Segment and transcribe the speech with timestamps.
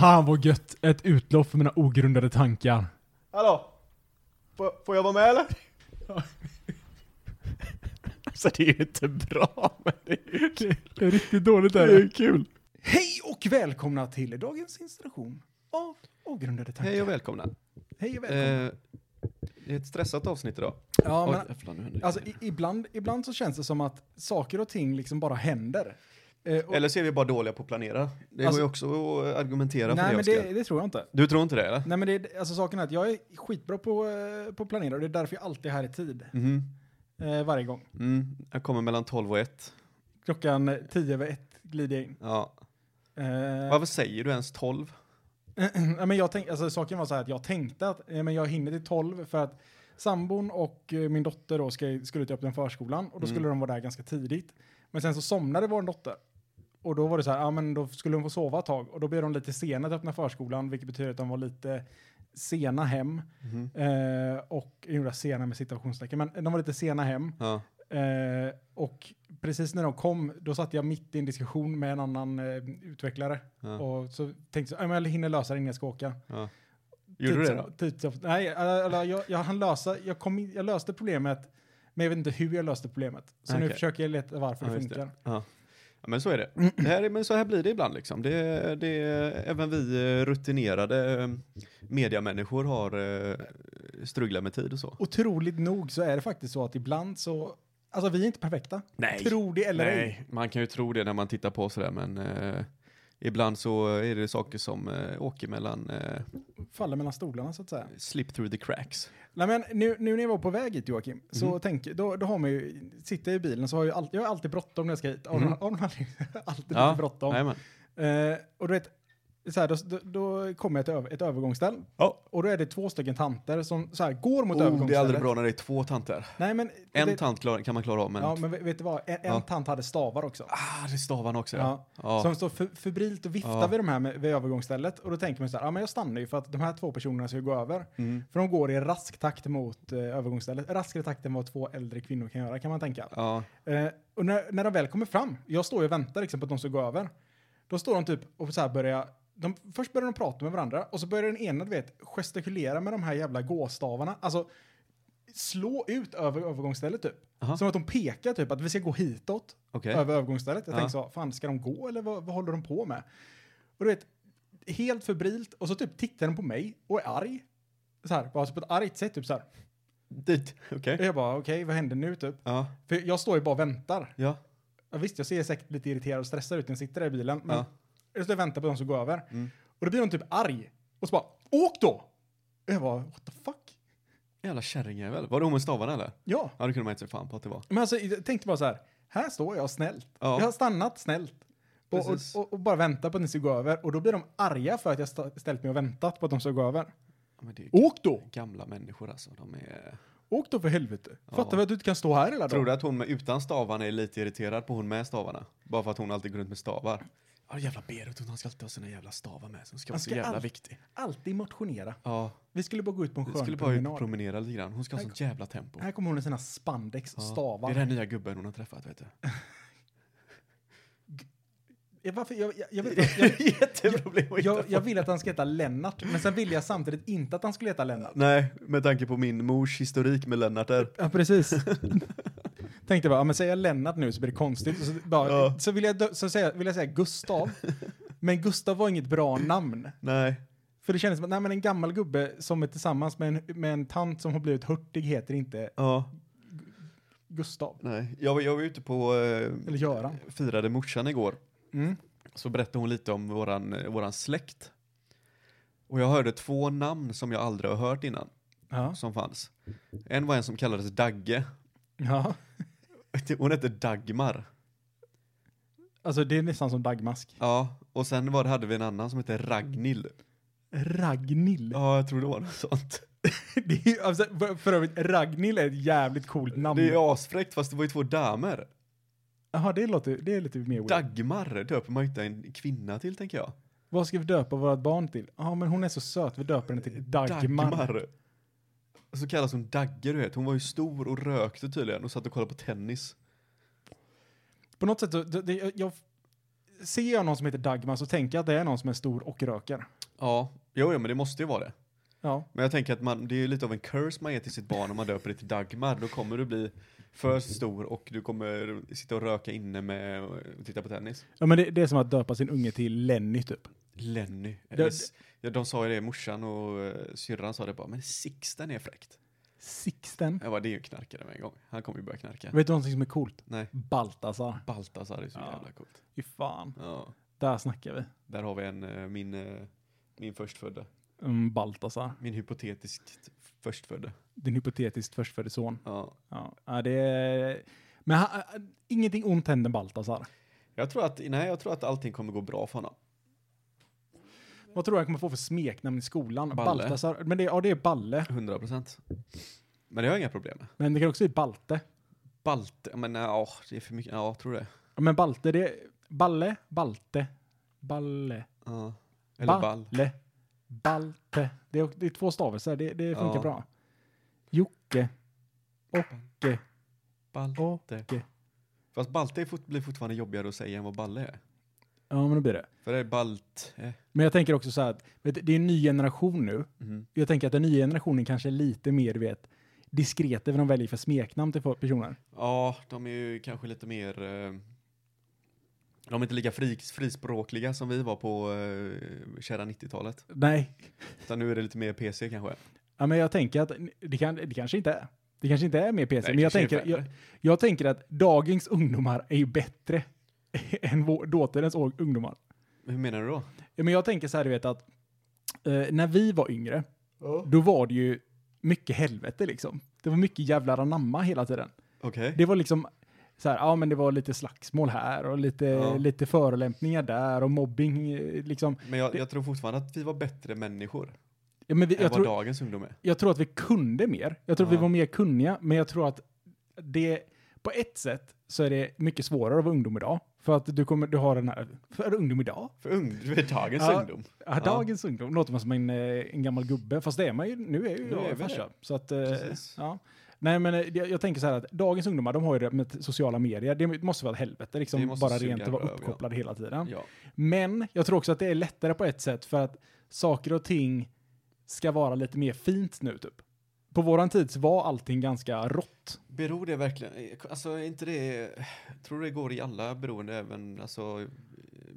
[0.00, 0.76] Fan vad gött!
[0.82, 2.86] Ett utlopp för mina ogrundade tankar.
[3.30, 3.70] Hallå?
[4.56, 5.46] Får, får jag vara med eller?
[8.24, 10.76] alltså det är ju inte bra, men det är ju kul.
[10.94, 12.44] Det är riktigt dåligt Det är kul.
[12.82, 16.92] Hej och välkomna till dagens installation av ogrundade tankar.
[16.92, 17.48] Hej och välkomna.
[17.98, 18.66] Hej och välkomna.
[18.66, 18.72] Eh,
[19.66, 20.74] det är ett stressat avsnitt idag.
[21.04, 24.96] ja, Oj, men, alltså, i, ibland, ibland så känns det som att saker och ting
[24.96, 25.96] liksom bara händer.
[26.44, 28.10] Eh, och, Eller så är vi bara dåliga på att planera.
[28.30, 30.86] Det Alltså- går ju också att argumentera nej, för det, men det, det tror jag
[30.86, 31.06] inte.
[31.12, 31.82] Du tror inte det eller?
[31.86, 34.94] Nej, men det, alltså saken är att jag är skitbra på, eh, på att planera
[34.94, 36.24] och det är därför jag alltid är här i tid.
[36.32, 36.62] Mhm.
[37.22, 37.84] Eh, varje gång.
[37.94, 38.36] Mm.
[38.52, 39.72] Jag kommer mellan 12 och 1.
[40.24, 42.16] Klockan eh, tio över ett glider jag in.
[42.20, 42.52] Ja.
[43.16, 43.24] Eh,
[43.70, 44.92] Varför säger du ens 12?
[45.98, 48.34] Ja, men jag tänk, alltså, saken var så här att jag tänkte att ja, men
[48.34, 49.60] jag hinner till 12 för att
[49.96, 53.50] sambon och eh, min dotter då ska, skulle till öppna förskolan och då skulle Mm.
[53.50, 54.52] de vara där ganska tidigt.
[54.90, 56.14] Men sen så somnade vår dotter.
[56.82, 58.88] Och då var det så här, ja men då skulle hon få sova ett tag
[58.88, 61.84] och då blev de lite sena att öppna förskolan vilket betyder att de var lite
[62.34, 63.22] sena hem.
[63.40, 63.70] Mhm.
[63.74, 67.32] Eh, och, jag gjorde sena med citationstecken, men de var lite sena hem.
[67.38, 67.62] Ja.
[67.96, 72.00] Eh, och precis när de kom, då satt jag mitt i en diskussion med en
[72.00, 73.38] annan eh, utvecklare.
[73.60, 73.78] Ja.
[73.78, 76.14] Och så tänkte jag, ja, men jag hinner lösa det innan jag ska åka.
[76.26, 76.48] Ja.
[77.18, 77.70] Gjorde du det då?
[77.70, 81.52] Tids, tids, nej, eller, jag, jag hann lösa, jag, kom in, jag löste problemet,
[81.94, 83.34] men jag vet inte hur jag löste problemet.
[83.42, 83.74] Så nu Okej.
[83.74, 85.42] försöker jag leta varför Ja, det just det.
[86.02, 86.08] Ja.
[86.08, 86.50] men så är det.
[86.76, 88.22] det här, är- men så här blir det ibland liksom.
[88.22, 88.88] Det, det,
[89.46, 91.28] även vi eh, rutinerade eh,
[91.80, 92.98] mediamänniskor har
[93.30, 93.36] eh,
[94.04, 94.96] strugglat med tid och så.
[94.98, 97.54] Otroligt nog så är det faktiskt så att ibland så,
[97.90, 98.82] alltså vi är inte perfekta.
[98.96, 99.18] Nej.
[99.18, 99.96] Tror det eller ej.
[99.96, 102.64] Nej, man kan ju tro det när man tittar på sådär, men eh,
[103.20, 106.22] ibland så är det saker som eh, åker mellan eh,
[106.72, 107.86] Faller mellan stolarna så att säga.
[107.96, 109.10] slip through the cracks.
[109.34, 111.60] Nej, men nu, nu när jag var på väg hit Joakim, så Mhm.
[111.60, 114.20] tänk, då, då har man ju, sitter jag i bilen så har jag, all, jag
[114.20, 115.26] har alltid bråttom när jag ska hit.
[115.26, 115.50] Av Mhm.
[115.50, 116.06] någon- av anledning.
[116.44, 117.34] alltid Ja, lite bråttom.
[117.96, 118.90] Eh, och du vet,
[119.50, 121.82] så här, då, då, kommer jag till över, ett övergångsställ.
[121.96, 122.20] Ja.
[122.30, 124.66] Och då är det två stycken tanter som så här, går mot Oh, det är
[124.66, 125.00] övergångsstället.
[125.00, 126.26] aldrig bra när det är två tanter.
[126.36, 128.22] Nej, men, En det, tant klar, kan man klara av, men...
[128.22, 129.00] Ja, men vet du vad?
[129.06, 129.40] En, en Ja.
[129.40, 130.44] tant hade stavar också.
[130.48, 131.56] Ah, det är stavarna också.
[131.56, 131.86] Ja.
[131.96, 132.02] Ja.
[132.02, 132.22] Ja.
[132.22, 133.66] Som står för, febrilt och viftar Ja.
[133.66, 134.98] vid de här med, vid övergångsstället.
[134.98, 136.72] Och då tänker man så här, ja men jag stannar ju för att de här
[136.72, 137.86] två personerna ska gå över.
[137.96, 138.24] Mm.
[138.32, 140.70] För de går i rask takt mot eh, övergångsstället.
[140.70, 143.08] Raskare takt än vad två äldre kvinnor kan göra kan man tänka.
[143.16, 143.42] ja.
[143.64, 143.86] Eh,
[144.16, 146.48] och när, när de väl kommer fram, jag står ju och väntar liksom på att
[146.48, 147.08] de ska gå över.
[147.68, 149.08] Då står de typ och så här börjar,
[149.40, 152.80] de, först börjar de prata med varandra och så börjar den ena, du vet, gestikulera
[152.80, 154.16] med de här jävla gåstavarna.
[154.20, 154.48] Alltså,
[155.34, 157.14] slå ut över övergångsstället typ.
[157.42, 157.56] Aha.
[157.56, 159.94] Som att de pekar typ att vi ska gå hitåt Okej.
[159.94, 160.66] över övergångsstället.
[160.66, 160.78] Jag Ja.
[160.78, 163.02] tänkte så, fan ska de gå eller vad, vad håller de på med?
[163.78, 164.06] Och du vet,
[164.66, 167.44] helt febrilt och så typ tittar den på mig och är arg.
[168.04, 169.44] Så här, bara så på ett argt sätt typ så här.
[170.08, 170.54] Dit.
[170.72, 170.98] Okej.
[170.98, 172.34] Och jag bara, okej, vad händer nu typ?
[172.44, 172.66] Ja.
[172.88, 174.14] För jag står ju bara och väntar.
[174.16, 174.36] Ja.
[174.90, 177.10] Ja, visst, jag ser säkert lite irriterad och stressad ut när jag sitter där i
[177.10, 177.64] bilen, men Ja.
[178.12, 179.22] Jag står och väntar på dem som går över.
[179.30, 179.50] Mm.
[179.78, 180.70] Och då blir de typ arg.
[181.00, 181.88] Och så bara, åk då!
[182.66, 183.76] Och jag bara, what the fuck?
[184.42, 185.26] Jävla kärringjävel.
[185.26, 186.10] Var det hon med stavarna eller?
[186.24, 187.62] Ja, Ja, det kunde man inte se fan på att det var.
[187.68, 188.78] men alltså jag tänkte bara så här,
[189.08, 190.06] här står jag snällt.
[190.20, 190.38] Ja.
[190.38, 191.34] Jag har stannat snällt.
[191.90, 193.84] Och, och, och, och bara väntar på att ni ska gå över.
[193.86, 196.40] Och då blir de arga för att jag ställt mig och väntat på att de
[196.40, 196.86] ska gå över.
[197.40, 198.22] Ja, Åk då!
[198.32, 199.30] gamla människor alltså.
[199.38, 199.98] De är...
[200.28, 201.10] Åk då för helvete.
[201.30, 201.36] Ja.
[201.36, 202.64] Fattar vi att du inte kan stå här hela Tror dagen?
[202.66, 205.46] du att hon med utan stavarna är lite irriterad på hon med stavarna?
[205.64, 207.06] Bara för att hon alltid går runt med stavar.
[207.52, 209.68] Ja, jävla Berut, hon ska alltid ha sina jävla stavar med sig.
[209.72, 210.78] Hon ska vara Han så jävla all- viktig.
[210.94, 211.94] Alltid motionera.
[212.02, 213.98] Ja, Vi skulle bara gå ut på en vi skön skulle bara ut och promenad.
[213.98, 214.72] promenera lite grann.
[214.72, 215.80] Hon ska ha sånt jävla tempo.
[215.80, 217.58] Här kommer hon med sina spandex Ja.
[217.62, 219.04] Det är den nya gubben hon har träffat, vet du.
[222.12, 222.34] Varför?
[222.34, 224.86] Jag, jag, jag, vet, jag, Jätteproblem att hitta jag, jag på.
[224.86, 227.70] vill att han ska heta Lennart, men sen vill jag samtidigt inte att han skulle
[227.70, 228.12] heta Lennart.
[228.14, 230.90] Nej, med tanke på min mors historik med Lennart där.
[230.98, 231.52] Ja, precis.
[232.86, 234.84] Tänkte bara, ja, men säger jag Lennart nu så blir det konstigt.
[234.84, 235.58] Så, bara, Ja.
[235.58, 237.50] så, vill, jag, dö- så säga, vill jag säga Gustav,
[238.20, 239.88] men Gustav var inget bra namn.
[240.00, 240.34] Nej.
[240.82, 243.60] För det kändes som att nej, men en gammal gubbe som är tillsammans med en,
[243.60, 246.10] med en tant som har blivit hurtig heter inte Ja,
[247.28, 247.76] Gustav.
[247.80, 248.16] nej.
[248.20, 249.18] Jag, var- jag var ute på, eh,
[249.66, 250.16] Eller Göran.
[250.28, 251.34] firade morsan igår.
[251.72, 251.96] Mm.
[252.34, 254.72] Så berättade hon lite om våran, eh, våran släkt.
[255.88, 258.28] Och jag hörde två namn som jag aldrig har hört innan,
[258.68, 258.94] Ja.
[258.94, 259.50] som fanns.
[260.06, 261.44] En var en som kallades Dagge.
[262.04, 262.34] Ja.
[263.38, 264.44] Hon hette Dagmar.
[266.02, 267.36] Alltså det är nästan som Dagmask.
[267.38, 270.06] Ja, och sen var det, hade vi en annan som hette Ragnhild.
[270.72, 271.72] Ragnhild.
[271.72, 273.02] Ja, jag tror det var något sånt.
[273.64, 274.24] Det är, alltså,
[274.58, 276.80] för, övrigt, Ragnhild är ett jävligt coolt namn.
[276.80, 278.66] Det är asfräckt, fast det var ju två damer.
[279.52, 280.88] Jaha, det låter, det är lite mer weird.
[280.88, 283.52] Dagmar döper man ju inte en kvinna till, tänker jag.
[283.88, 285.30] Vad ska vi döpa vårt barn till?
[285.36, 288.06] Ja, men hon är så söt, vi döper henne till Dagmar.
[289.12, 290.34] Så kallas hon Dagge, du vet.
[290.34, 293.16] Hon var ju stor och rökte tydligen och satt och kollade på tennis.
[294.78, 295.92] På något sätt, det, det, jag,
[296.84, 298.92] ser jag någon som heter Dagmar så tänker jag att det är någon som är
[298.94, 299.84] stor och röker.
[300.18, 301.72] Ja, jo, jo, men det måste ju vara det.
[302.20, 302.44] Ja.
[302.52, 304.68] Men jag tänker att man, det är lite av en curse man ger till sitt
[304.68, 305.98] barn om man döper det till Dagmar.
[306.00, 306.70] Då kommer du bli
[307.12, 311.26] för stor och du kommer sitta och röka inne med och titta på tennis.
[311.38, 313.68] ja, men det, det är som att döpa sin unge till Lenny typ.
[313.94, 314.56] Lenny.
[314.68, 318.70] Det- ja, de sa ju det, morsan och uh, syrran sa det bara, men Sixten
[318.70, 319.18] är fräckt.
[319.58, 320.40] Sixten.
[320.42, 321.52] Jag bara, det är ju knarkare med en gång.
[321.68, 322.50] Han kommer ju börja knarka.
[322.52, 323.42] Vet du någonting som är coolt?
[323.44, 324.58] Nej, Baltasar.
[324.66, 325.52] Baltasar är så Ja.
[325.52, 326.02] jävla coolt.
[326.16, 326.74] Fy fan.
[326.78, 328.02] Ja, Där snackar vi.
[328.26, 329.62] där har vi en, eh, min, eh,
[330.16, 330.86] min förstfödde.
[331.22, 332.12] Mm, Baltasar.
[332.20, 334.12] Min hypotetiskt förstfödde.
[334.34, 335.78] Din hypotetiskt förstfödde son.
[335.84, 336.14] Ja.
[336.28, 337.62] Ja, ja det är...
[338.00, 338.42] Men han,
[338.88, 340.26] ingenting ont händer Baltasar.
[340.74, 342.94] Jag tror att, nej, jag tror att allting kommer gå bra för honom.
[344.74, 346.48] Vad tror du han kommer få för smeknamn i skolan?
[346.48, 346.82] Balle.
[346.82, 347.22] Baltasar.
[347.24, 348.26] Men det, ja, det är Balle.
[348.28, 348.98] 100 procent.
[349.88, 350.66] Men det har jag inga problem med.
[350.76, 351.80] Men det kan också bli Balte.
[352.42, 354.66] Balte, men ja, det är för mycket, ja, tror det.
[354.94, 355.74] Ja, Men Balte, det är...
[356.08, 357.26] Balle, Balte,
[357.80, 358.92] Balle, Ja.
[359.38, 359.86] Eller ball.
[359.90, 360.10] Balle,
[360.66, 361.50] Balte.
[361.70, 363.40] Det är, det är två stavelser, det, det funkar Ja.
[363.42, 363.64] bra.
[364.50, 365.08] Jocke,
[365.90, 366.58] Ocke,
[367.32, 367.98] Balte.
[368.00, 368.22] Ocke.
[368.94, 371.38] Fast balte fort, blir fortfarande jobbigare att säga än vad balle är.
[372.10, 372.66] Ja, men då blir det.
[372.84, 373.74] För det är balt.
[373.76, 373.90] Eh.
[374.12, 376.64] Men jag tänker också så här att vet, du, det är en ny generation nu.
[376.78, 377.06] Mhm.
[377.14, 379.46] Jag tänker att den nya generationen kanske är lite mer, du vet,
[379.90, 382.16] diskreta vad de väljer för smeknamn till personer.
[382.36, 384.22] Ja, de är ju kanske lite mer...
[384.22, 384.52] Eh,
[386.08, 390.24] de är inte lika fri, frispråkliga som vi var på eh, kära 90-talet.
[390.28, 390.70] Nej,
[391.24, 392.54] Utan nu är det lite mer PC kanske.
[392.96, 395.06] ja, men jag tänker att det, kan, det kanske inte är.
[395.40, 397.04] Det kanske inte är mer PC, Nej, men jag tänker, jag,
[397.40, 400.02] jag tänker att dagens ungdomar är ju bättre
[400.82, 402.34] än vår, dåtidens ungdomar.
[402.86, 403.42] Hur menar du då?
[403.76, 404.88] Ja, men jag tänker så här, du vet att
[405.64, 406.84] eh, när vi var yngre,
[407.46, 408.20] då var det ju
[408.60, 409.80] mycket helvete liksom.
[410.02, 411.68] Det var mycket jävla anamma hela tiden.
[412.00, 412.34] Okej.
[412.36, 412.86] Det var liksom
[413.36, 415.96] så här, ja men det var lite slagsmål här och lite, Ja.
[415.96, 418.76] lite förolämpningar där och mobbing eh, liksom.
[418.88, 421.12] Men jag, det- jag tror fortfarande att vi var bättre människor
[421.66, 422.96] Ja, men vi, än jag, vad tror, dagens ungdom är.
[423.00, 424.36] jag tror att vi kunde mer.
[424.46, 424.82] Jag tror att vi Ja.
[424.82, 426.20] var mer kunniga, men jag tror att
[426.82, 427.20] det,
[427.62, 430.20] på ett sätt så är det mycket svårare att vara ungdom idag.
[430.42, 432.70] För att du kommer, du har den här, för ungdom idag?
[432.80, 434.00] För ung, för dagens Ja.
[434.00, 434.24] ungdom.
[434.46, 435.96] Ja, dagens ungdom låter man som en, eh,
[436.34, 438.56] en gammal gubbe, fast det är man ju, nu är ju Nu jag är farsa.
[438.66, 438.72] det.
[438.80, 439.74] Så att, eh, Precis.
[439.78, 439.98] ja.
[440.38, 442.70] Nej men eh, jag, jag tänker så här att dagens ungdomar, de har ju det
[442.70, 445.94] med sociala medier, det måste vara ett helvete liksom, bara rent att vara röv, ja.
[445.94, 446.88] uppkopplad hela tiden.
[446.90, 447.02] Ja.
[447.34, 449.76] Men jag tror också att det är lättare på ett sätt för att
[450.08, 451.08] saker och ting
[451.66, 453.42] ska vara lite mer fint nu typ.
[453.94, 456.20] På våran tid var allting ganska rått.
[456.28, 457.12] Beror det verkligen,
[457.50, 458.50] alltså är inte det,
[459.02, 461.26] tror det går i alla beroende även, alltså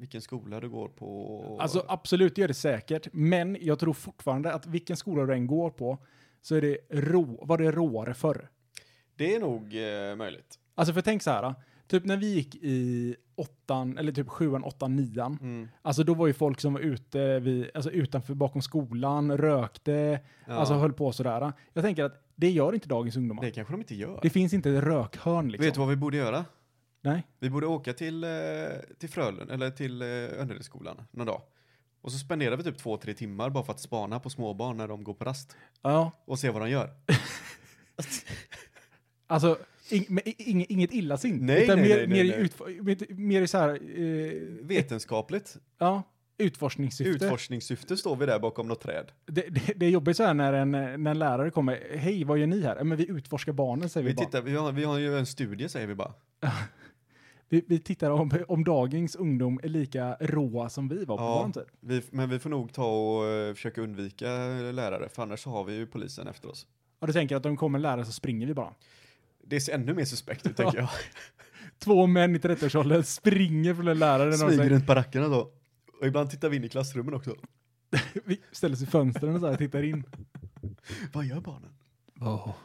[0.03, 1.57] vilken skola du går på?
[1.61, 3.07] Alltså absolut, det gör det säkert.
[3.11, 5.97] Men jag tror fortfarande att vilken skola du än går på
[6.41, 8.49] så är det rå, var det råare förr.
[9.15, 10.59] det är nog eh, möjligt.
[10.75, 11.55] Alltså för tänk så här,
[11.87, 15.37] typ när vi gick i åttan, eller typ sjuan, åttan, nian.
[15.41, 15.67] Mm.
[15.81, 20.53] Alltså då var ju folk som var ute vid, alltså utanför bakom skolan, rökte, Ja.
[20.53, 21.53] alltså höll på sådär.
[21.73, 23.41] Jag tänker att det gör inte dagens ungdomar.
[23.41, 24.29] det Det, kanske de inte gör.
[24.29, 25.65] finns inte ett rökhörn liksom.
[25.65, 26.45] Vet du vad vi borde göra?
[27.01, 27.27] Nej.
[27.39, 28.29] Vi borde åka till, eh,
[28.99, 31.41] till Frölund, eller till eh, Önneredsskolan någon dag.
[32.01, 34.87] Och så spenderar vi typ två, tre timmar bara för att spana på småbarn när
[34.87, 35.55] de går på rast.
[35.81, 36.11] Ja.
[36.25, 36.89] Och se vad de gör.
[39.27, 39.57] Alltså,
[39.89, 41.43] ing, men i- ing, inget illasinnigt.
[41.43, 42.43] Nej, utan nej, mer, nej, mer, nej, i nej.
[42.43, 46.03] utf- mer- mer så här, eh, Vetenskapligt, ja,
[46.37, 47.25] utforskningssyfte.
[47.25, 49.11] utforskningssyfte står vi där bakom något träd.
[49.25, 52.37] det, det, det är jobbigt så här när en, när en lärare kommer, hej vad
[52.37, 52.75] gör ni här?
[52.75, 54.25] "Ja, Men vi utforskar barnen säger vi, Vi bara.
[54.25, 56.13] tittar, vi har, vi har ju en studie säger vi bara.
[57.49, 61.43] Vi, vi tittar om, om dagens ungdom är lika råa som vi var på Ja.
[61.45, 61.63] vår tid.
[61.79, 62.85] Vi, men vi får nog ta
[63.17, 64.27] och eh, försöka undvika
[64.71, 66.67] lärare, för annars har vi ju polisen efter oss.
[66.99, 68.73] Och du tänker att de kommer lära så springer vi bara.
[69.45, 70.89] Det ser ännu mer suspekt ut tänker jag.
[71.79, 74.33] Två män i 30-årsåldern springer från en lärare.
[74.33, 75.51] Smyger runt barackerna då.
[75.99, 77.35] Och ibland tittar vi in i klassrummen också.
[78.25, 80.03] vi ställer sig i fönstren och så här, tittar in.
[81.13, 81.73] Vad gör barnen?
[82.19, 82.55] Ja.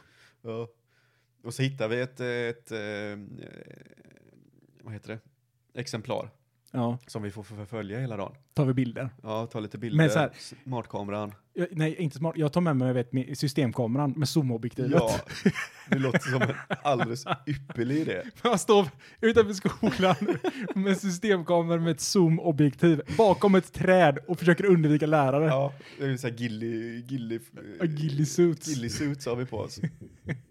[1.43, 3.17] Och så hittar vi ett, ett, eh,
[4.83, 5.19] vad heter det?
[5.79, 6.31] Exemplar
[6.71, 8.35] Ja, som vi får förfölja hela dagen.
[8.53, 9.09] tar vi bilder.
[9.23, 10.31] Ja, ta lite bilder, Men så här-
[10.63, 11.33] smartkameran.
[11.53, 12.33] Jag, nej, inte smart.
[12.37, 14.91] Jag tar med mig vet, systemkameran med zoomobjektivet.
[14.91, 15.19] Ja,
[15.89, 18.21] det låter som en alldeles ypperlig idé.
[18.43, 18.87] Man står
[19.21, 20.15] utanför skolan
[20.83, 25.45] med systemkamera med ett zoomobjektiv bakom ett träd och försöker undvika lärare.
[25.45, 27.39] Ja, det är så här gilly, gilly,
[27.81, 28.67] A ghillie suits.
[28.67, 29.79] gilly suits har vi på oss.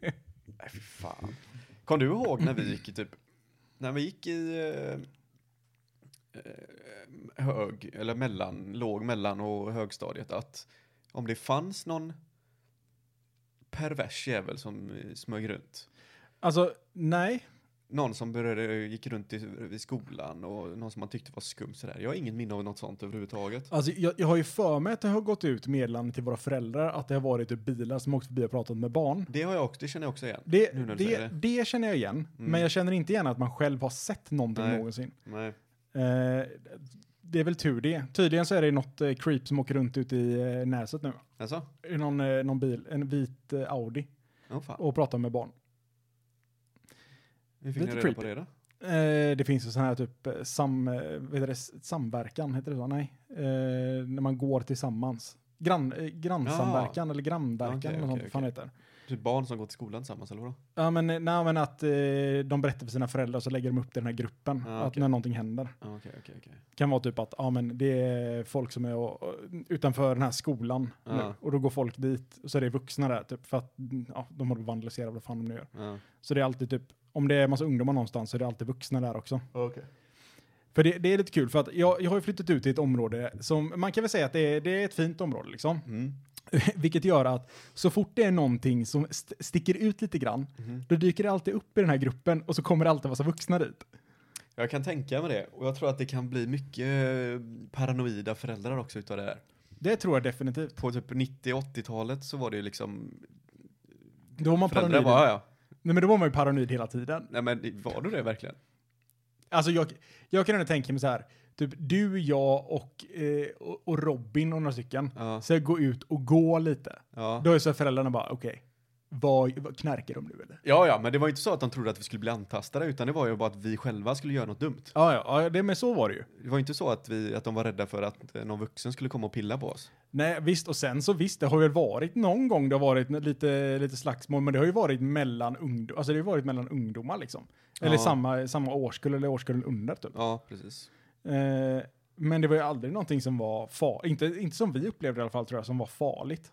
[0.00, 1.36] Nej, fy fan.
[1.84, 3.08] Kom du ihåg när vi gick i typ,
[3.78, 4.98] när vi gick i eh, eh,
[7.36, 10.66] hög, eller mellan, låg mellan och högstadiet att
[11.12, 12.12] om det fanns någon
[13.70, 15.88] pervers jävel som eh, smög runt.
[16.40, 17.46] Alltså, nej.
[17.88, 21.74] någon som började, gick runt i, i skolan och någon som man tyckte var skum
[21.74, 21.96] sådär.
[22.00, 23.72] Jag har inget minne av något sånt överhuvudtaget.
[23.72, 26.36] Alltså, jag, jag har ju för mig att det har gått ut meddelanden till våra
[26.36, 29.26] föräldrar att det har varit typ bilar som åkt förbi och pratat med barn.
[29.28, 30.40] Det har jag också, det känner jag också igen.
[30.44, 31.30] Det, det, det.
[31.32, 32.50] det känner jag igen, Mm.
[32.50, 34.76] men jag känner inte igen att man själv har sett någonting Nej.
[34.76, 35.10] någonsin.
[35.24, 35.52] Nej.
[35.98, 36.46] Eh,
[37.20, 38.02] det är väl tur det.
[38.12, 41.12] Tydligen så är det något eh, creep som åker runt ute i eh, Näset nu.
[41.36, 41.62] Alltså?
[41.88, 44.06] I någon, eh, någon bil, en vit eh, Audi,
[44.50, 44.76] Oh, fan.
[44.76, 45.50] och pratar med barn.
[47.60, 48.40] Hur fick lite ni reda på det då?
[48.86, 50.94] Eh, det finns ju sån här typ eh, sam, eh,
[51.32, 52.86] heter det, samverkan, heter det så?
[52.86, 53.14] Nej.
[54.06, 55.36] När man går tillsammans.
[55.58, 58.64] Grann, grannsamverkan eller grannverkan eller något okej, sånt fan okej.
[58.64, 58.70] heter.
[59.08, 60.54] Typ barn som går till skolan tillsammans eller vadå?
[60.74, 61.88] Ja men, nej, men att eh,
[62.44, 64.62] de berättar för sina föräldrar så lägger de upp det i den här gruppen.
[64.66, 65.00] Ja, Att okej.
[65.00, 65.68] när någonting händer.
[65.80, 66.52] Ja, Okej, okej, okej.
[66.74, 69.34] Kan vara typ att ja, men det är folk som är och, och,
[69.68, 71.12] utanför den här skolan Ja.
[71.16, 71.34] nu.
[71.40, 73.74] Och då går folk dit och så är det vuxna där typ för att
[74.14, 75.66] ja, de håller på att vandalisera vad fan de nu gör.
[75.84, 75.98] Ja.
[76.20, 78.66] Så det är alltid typ, om det är massa ungdomar någonstans så är det alltid
[78.66, 79.40] vuxna där också.
[79.52, 79.84] Okej.
[80.78, 82.72] För det, det är lite kul för att jag, jag har ju flyttat ut till
[82.72, 85.50] ett område som, man kan väl säga att det är, det är ett fint område
[85.50, 85.80] liksom.
[85.86, 86.12] Mm.
[86.74, 90.82] Vilket gör att så fort det är någonting som st sticker ut lite grann, Mhm.
[90.88, 93.22] då dyker det alltid upp i den här gruppen och så kommer det alltid massa
[93.22, 93.84] vuxna dit.
[94.54, 95.46] Jag kan tänka mig det.
[95.52, 97.40] Och jag tror att det kan bli mycket eh,
[97.72, 99.38] paranoida föräldrar också utav det här.
[99.68, 100.76] Det tror jag definitivt.
[100.76, 103.14] På typ 90-80-talet så var det ju liksom...
[104.36, 105.04] Då var man paranoid.
[105.04, 105.44] bara, "Ja, ja.
[105.82, 107.26] Nej men då var man ju paranoid hela tiden.
[107.30, 108.54] Nej men var du det verkligen?
[109.50, 109.86] Alltså jag,
[110.30, 111.26] jag kan ändå tänka mig så här,
[111.58, 115.40] typ du, jag och, eh, och, och Robin och några stycken, Ja.
[115.40, 116.98] så gå ut och gå lite.
[117.16, 117.40] Ja.
[117.44, 118.62] Då är så föräldrarna bara, okej,
[119.10, 120.60] vad, vad knarkar de nu eller?
[120.62, 122.86] ja, ja, men det var inte så att de trodde att vi skulle bli antastade,
[122.86, 124.82] utan det var ju bara att vi själva skulle göra något dumt.
[124.94, 126.22] Ja, ja, ja det, men så var det ju.
[126.42, 128.92] Det var inte så att, vi, att de var rädda för att eh, någon vuxen
[128.92, 129.90] skulle komma och pilla på oss.
[130.10, 133.10] Nej, visst, och sen så visst, det har ju varit någon gång det har varit
[133.10, 136.68] lite, lite slagsmål, men det har ju varit mellan ungdomar, alltså det har varit mellan
[136.68, 137.46] ungdomar liksom.
[137.80, 137.98] Eller Ja.
[137.98, 140.12] samma, samma årskull eller årskullen under typ.
[140.14, 140.90] Ja, precis.
[141.24, 141.80] Eh,
[142.16, 145.22] men det var ju aldrig någonting som var farligt, inte, inte som vi upplevde i
[145.22, 146.52] alla fall tror jag, som var farligt.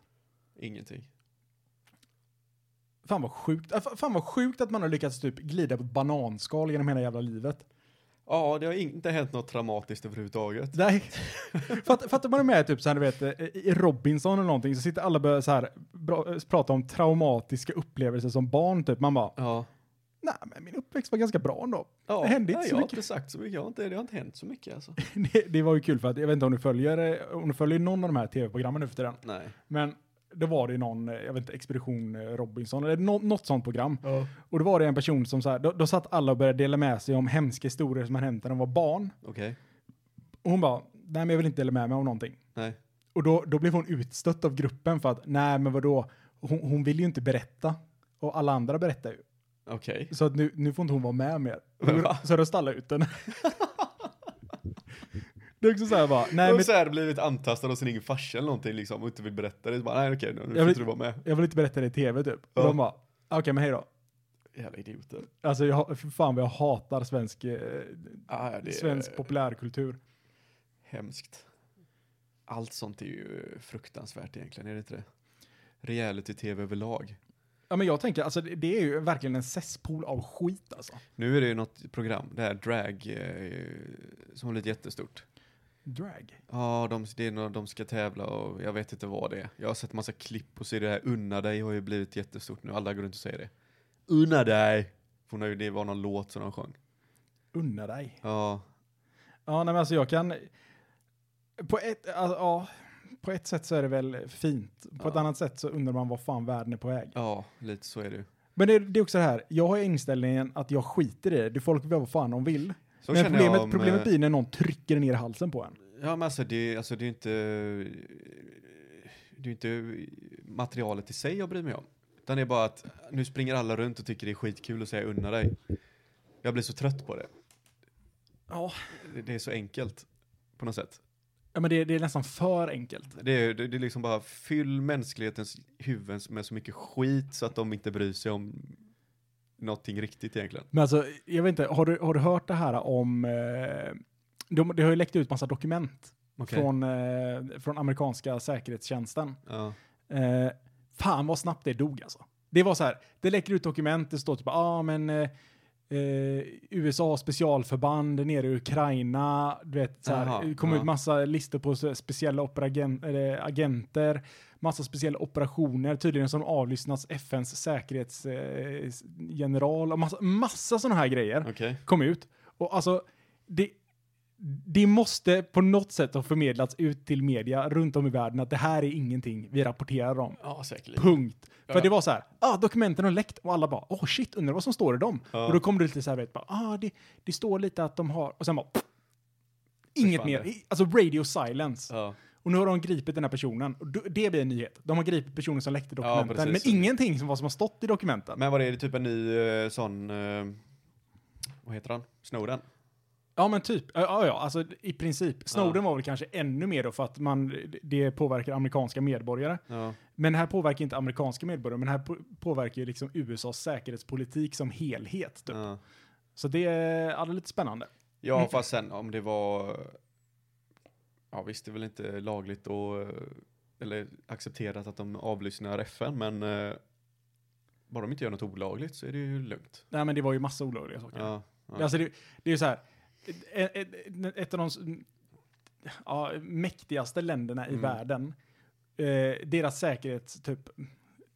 [0.60, 1.08] Ingenting.
[3.08, 5.84] Fan vad sjukt, äh, fa- fan vad sjukt att man har lyckats typ glida på
[5.84, 7.66] ett bananskal genom hela jävla livet.
[8.28, 10.76] Ja, det har inte hänt något traumatiskt överhuvudtaget.
[10.76, 11.04] Nej.
[11.86, 14.76] Fatt, fattar man är med typ så här, du vet, eh, i Robinson eller någonting
[14.76, 19.00] så sitter alla och så här bra, eh, prata om traumatiska upplevelser som barn typ.
[19.00, 19.66] Man bara, Ja.
[20.26, 21.86] Nej men min uppväxt var ganska bra ändå.
[22.08, 22.22] ja.
[22.22, 22.94] Det hände inte Nej, så jag har mycket.
[22.98, 23.54] inte sagt så mycket.
[23.54, 24.94] Jag har inte, det har inte hänt så mycket alltså.
[25.34, 27.54] det, det var ju kul för att, jag vet inte om du följer, om du
[27.54, 29.14] följer någon av de här tv-programmen nu för tiden.
[29.24, 29.50] Nej.
[29.68, 29.96] Men
[30.34, 33.98] då var det någon, jag vet inte, Expedition eh, Robinson, eller nå, något sånt program.
[34.50, 36.58] Och då var det en person som så här, då, då satt alla och började
[36.58, 39.10] dela med sig om hemska historier som hade hänt när de var barn.
[39.26, 39.56] Okej.
[40.42, 42.38] Och hon bara, nej men jag vill inte dela med mig av någonting.
[42.54, 42.74] Nej.
[43.14, 46.84] Och då, då blev hon utstött av gruppen för att, nej men vadå, hon, hon
[46.84, 47.76] vill ju inte berätta.
[48.20, 49.18] Och alla andra berättar ju.
[49.68, 50.08] Okej.
[50.12, 51.60] Så att nu, nu får inte hon vara med mer.
[52.02, 52.18] Va?
[52.24, 53.00] Så röstade alla ut den.
[55.60, 58.02] det är också så här bara, nej men så här blivit antastad av sin egen
[58.02, 59.78] farsa eller någonting liksom och inte vill berätta det.
[59.78, 61.14] Så bara, nej okej, nu får vill- inte du vara med.
[61.26, 62.34] jag vill inte berätta det i tv typ.
[62.44, 62.64] Och Ja.
[62.68, 62.94] de bara,
[63.30, 63.86] okej men hej då.
[64.58, 65.22] Jävla idioter.
[65.42, 67.60] Alltså jag, för fan vad jag hatar svensk, eh,
[68.28, 70.00] Ah, ja, det är svensk populärkultur.
[70.84, 71.46] hemskt.
[72.46, 75.04] Allt sånt är ju fruktansvärt egentligen, är det inte det?
[75.82, 77.16] Reality-tv överlag.
[77.76, 80.94] Ja men jag tänker, alltså det, är ju verkligen en cesspool av skit alltså.
[81.16, 85.24] Nu är det ju något program, det här drag, eh, som har blivit jättestort.
[85.84, 86.42] Drag.
[86.52, 89.50] Ja, de, det är nå- de ska tävla och jag vet inte vad det är.
[89.58, 92.16] Jag har sett massa klipp och så är det här Unna dig har ju blivit
[92.16, 92.74] jättestort nu.
[92.74, 93.50] Alla går runt och säger det.
[94.06, 94.94] Unna dig!
[95.28, 96.78] För ju, det var någon låt som de sjöng.
[97.54, 98.20] Unna dig.
[98.22, 98.62] Ja,
[99.46, 100.34] Ja, nej, men alltså jag kan...
[101.68, 102.68] På ett, alltså, ja,
[103.26, 104.86] på ett sätt så är det väl fint.
[105.00, 105.20] På ett Ja.
[105.20, 107.10] annat sätt så undrar man vad fan världen är på väg.
[107.14, 108.24] ja, lite så är det.
[108.54, 111.50] Men det, det är också det här, jag har inställningen att jag skiter i det.
[111.50, 112.74] Det folk gör vad fan de vill.
[113.02, 115.76] Så men problemet, om, problemet eh, blir när någon trycker ner halsen på en.
[116.02, 117.30] Ja, men alltså det, alltså det är inte...
[119.38, 119.96] Det är inte
[120.46, 121.84] materialet i sig jag bryr mig om.
[122.24, 124.90] Utan det är bara att nu springer alla runt och tycker det är skitkul att
[124.90, 125.54] säga unna dig.
[126.42, 127.28] Jag blir så trött på det.
[128.48, 128.72] Ja.
[129.16, 130.06] Det, det är så enkelt.
[130.58, 131.02] På något sätt.
[131.56, 133.18] Ja, men det, det är nästan för enkelt.
[133.22, 137.46] Det är, det, det är liksom bara fyll mänsklighetens huvuden med så mycket skit så
[137.46, 138.54] att de inte bryr sig om
[139.58, 140.66] någonting riktigt egentligen.
[140.70, 143.26] Men alltså, jag vet inte, har du, har du hört det här om...
[143.26, 143.94] Eh,
[144.50, 146.60] de, det har ju läckt ut massa dokument Okej.
[146.60, 149.36] från, eh, från amerikanska säkerhetstjänsten.
[149.50, 149.74] Ja.
[150.10, 150.52] Eh,
[150.94, 152.26] fan vad snabbt det dog alltså.
[152.50, 155.10] Det var så här, det läcker ut dokument, det står typ, ja ah, men
[155.90, 160.78] eh, USA specialförband nere i Ukraina, du vet så här, det kom ja.
[160.78, 162.50] ut massa listor på speciella
[163.42, 164.22] agenter,
[164.60, 171.46] massa speciella operationer, tydligen som avlyssnats FNs säkerhetsgeneral eh, och massa, massa sådana här grejer
[171.50, 171.76] Okej.
[171.86, 172.28] kom ut.
[172.58, 173.02] Och alltså,
[173.48, 173.70] det,
[174.48, 178.50] det måste på något sätt ha förmedlats ut till media runt om i världen att
[178.50, 180.36] det här är ingenting vi rapporterar om.
[180.44, 181.04] Ja, säkerligen.
[181.04, 181.50] Punkt.
[181.68, 181.82] För Ja.
[181.82, 184.64] det var så här, ah, dokumenten har läckt och alla bara, oh shit, undrar vad
[184.64, 185.20] som står i dem.
[185.32, 185.48] Ja.
[185.48, 186.92] Och då kom det lite så här, vet, bara, ah, det,
[187.24, 188.84] det står lite att de har, och sen bara, pff,
[189.94, 190.54] inget mer.
[190.68, 191.96] Alltså radio silence.
[191.96, 192.14] Ja.
[192.44, 193.76] Och nu har de gripit den här personen.
[193.80, 194.80] Och det blir en nyhet.
[194.84, 196.52] De har gripit personen som läckte dokumenten.
[196.52, 198.40] men ingenting som vad som har stått i dokumenten.
[198.40, 200.46] Men vad är det, typ en ny eh, sån, eh,
[201.64, 202.04] vad heter han?
[202.22, 202.60] Snowden?
[203.36, 203.86] Ja, men typ.
[203.94, 205.50] Ja, Ja, ja, alltså i princip.
[205.50, 209.58] Snowden var väl kanske ännu mer då för att man, det påverkar amerikanska medborgare.
[209.68, 209.94] Ja.
[210.16, 213.58] Men det här påverkar inte amerikanska medborgare, men det här på- påverkar ju liksom USAs
[213.60, 215.36] säkerhetspolitik som helhet.
[215.46, 215.56] Typ.
[215.56, 215.78] Ja.
[216.34, 217.88] Så det är ja, det är lite spännande.
[218.22, 218.50] Ja, Mm.
[218.50, 219.78] fast sen om det var...
[221.32, 223.08] Ja, visst, det är väl inte lagligt och
[223.80, 226.74] eller accepterat att de avlyssnar FN, men eh,
[227.88, 229.86] bara de inte gör något olagligt så är det ju lugnt.
[229.90, 231.20] Nej, men det var ju massa olagliga saker.
[231.20, 231.84] Ja, ja.
[231.84, 232.04] Alltså det,
[232.44, 232.80] det är ju så här,
[234.36, 235.04] ett, av de
[236.06, 237.82] ja, mäktigaste länderna i Mm.
[237.82, 238.34] världen,
[238.98, 240.70] eh, deras säkerhets, typ,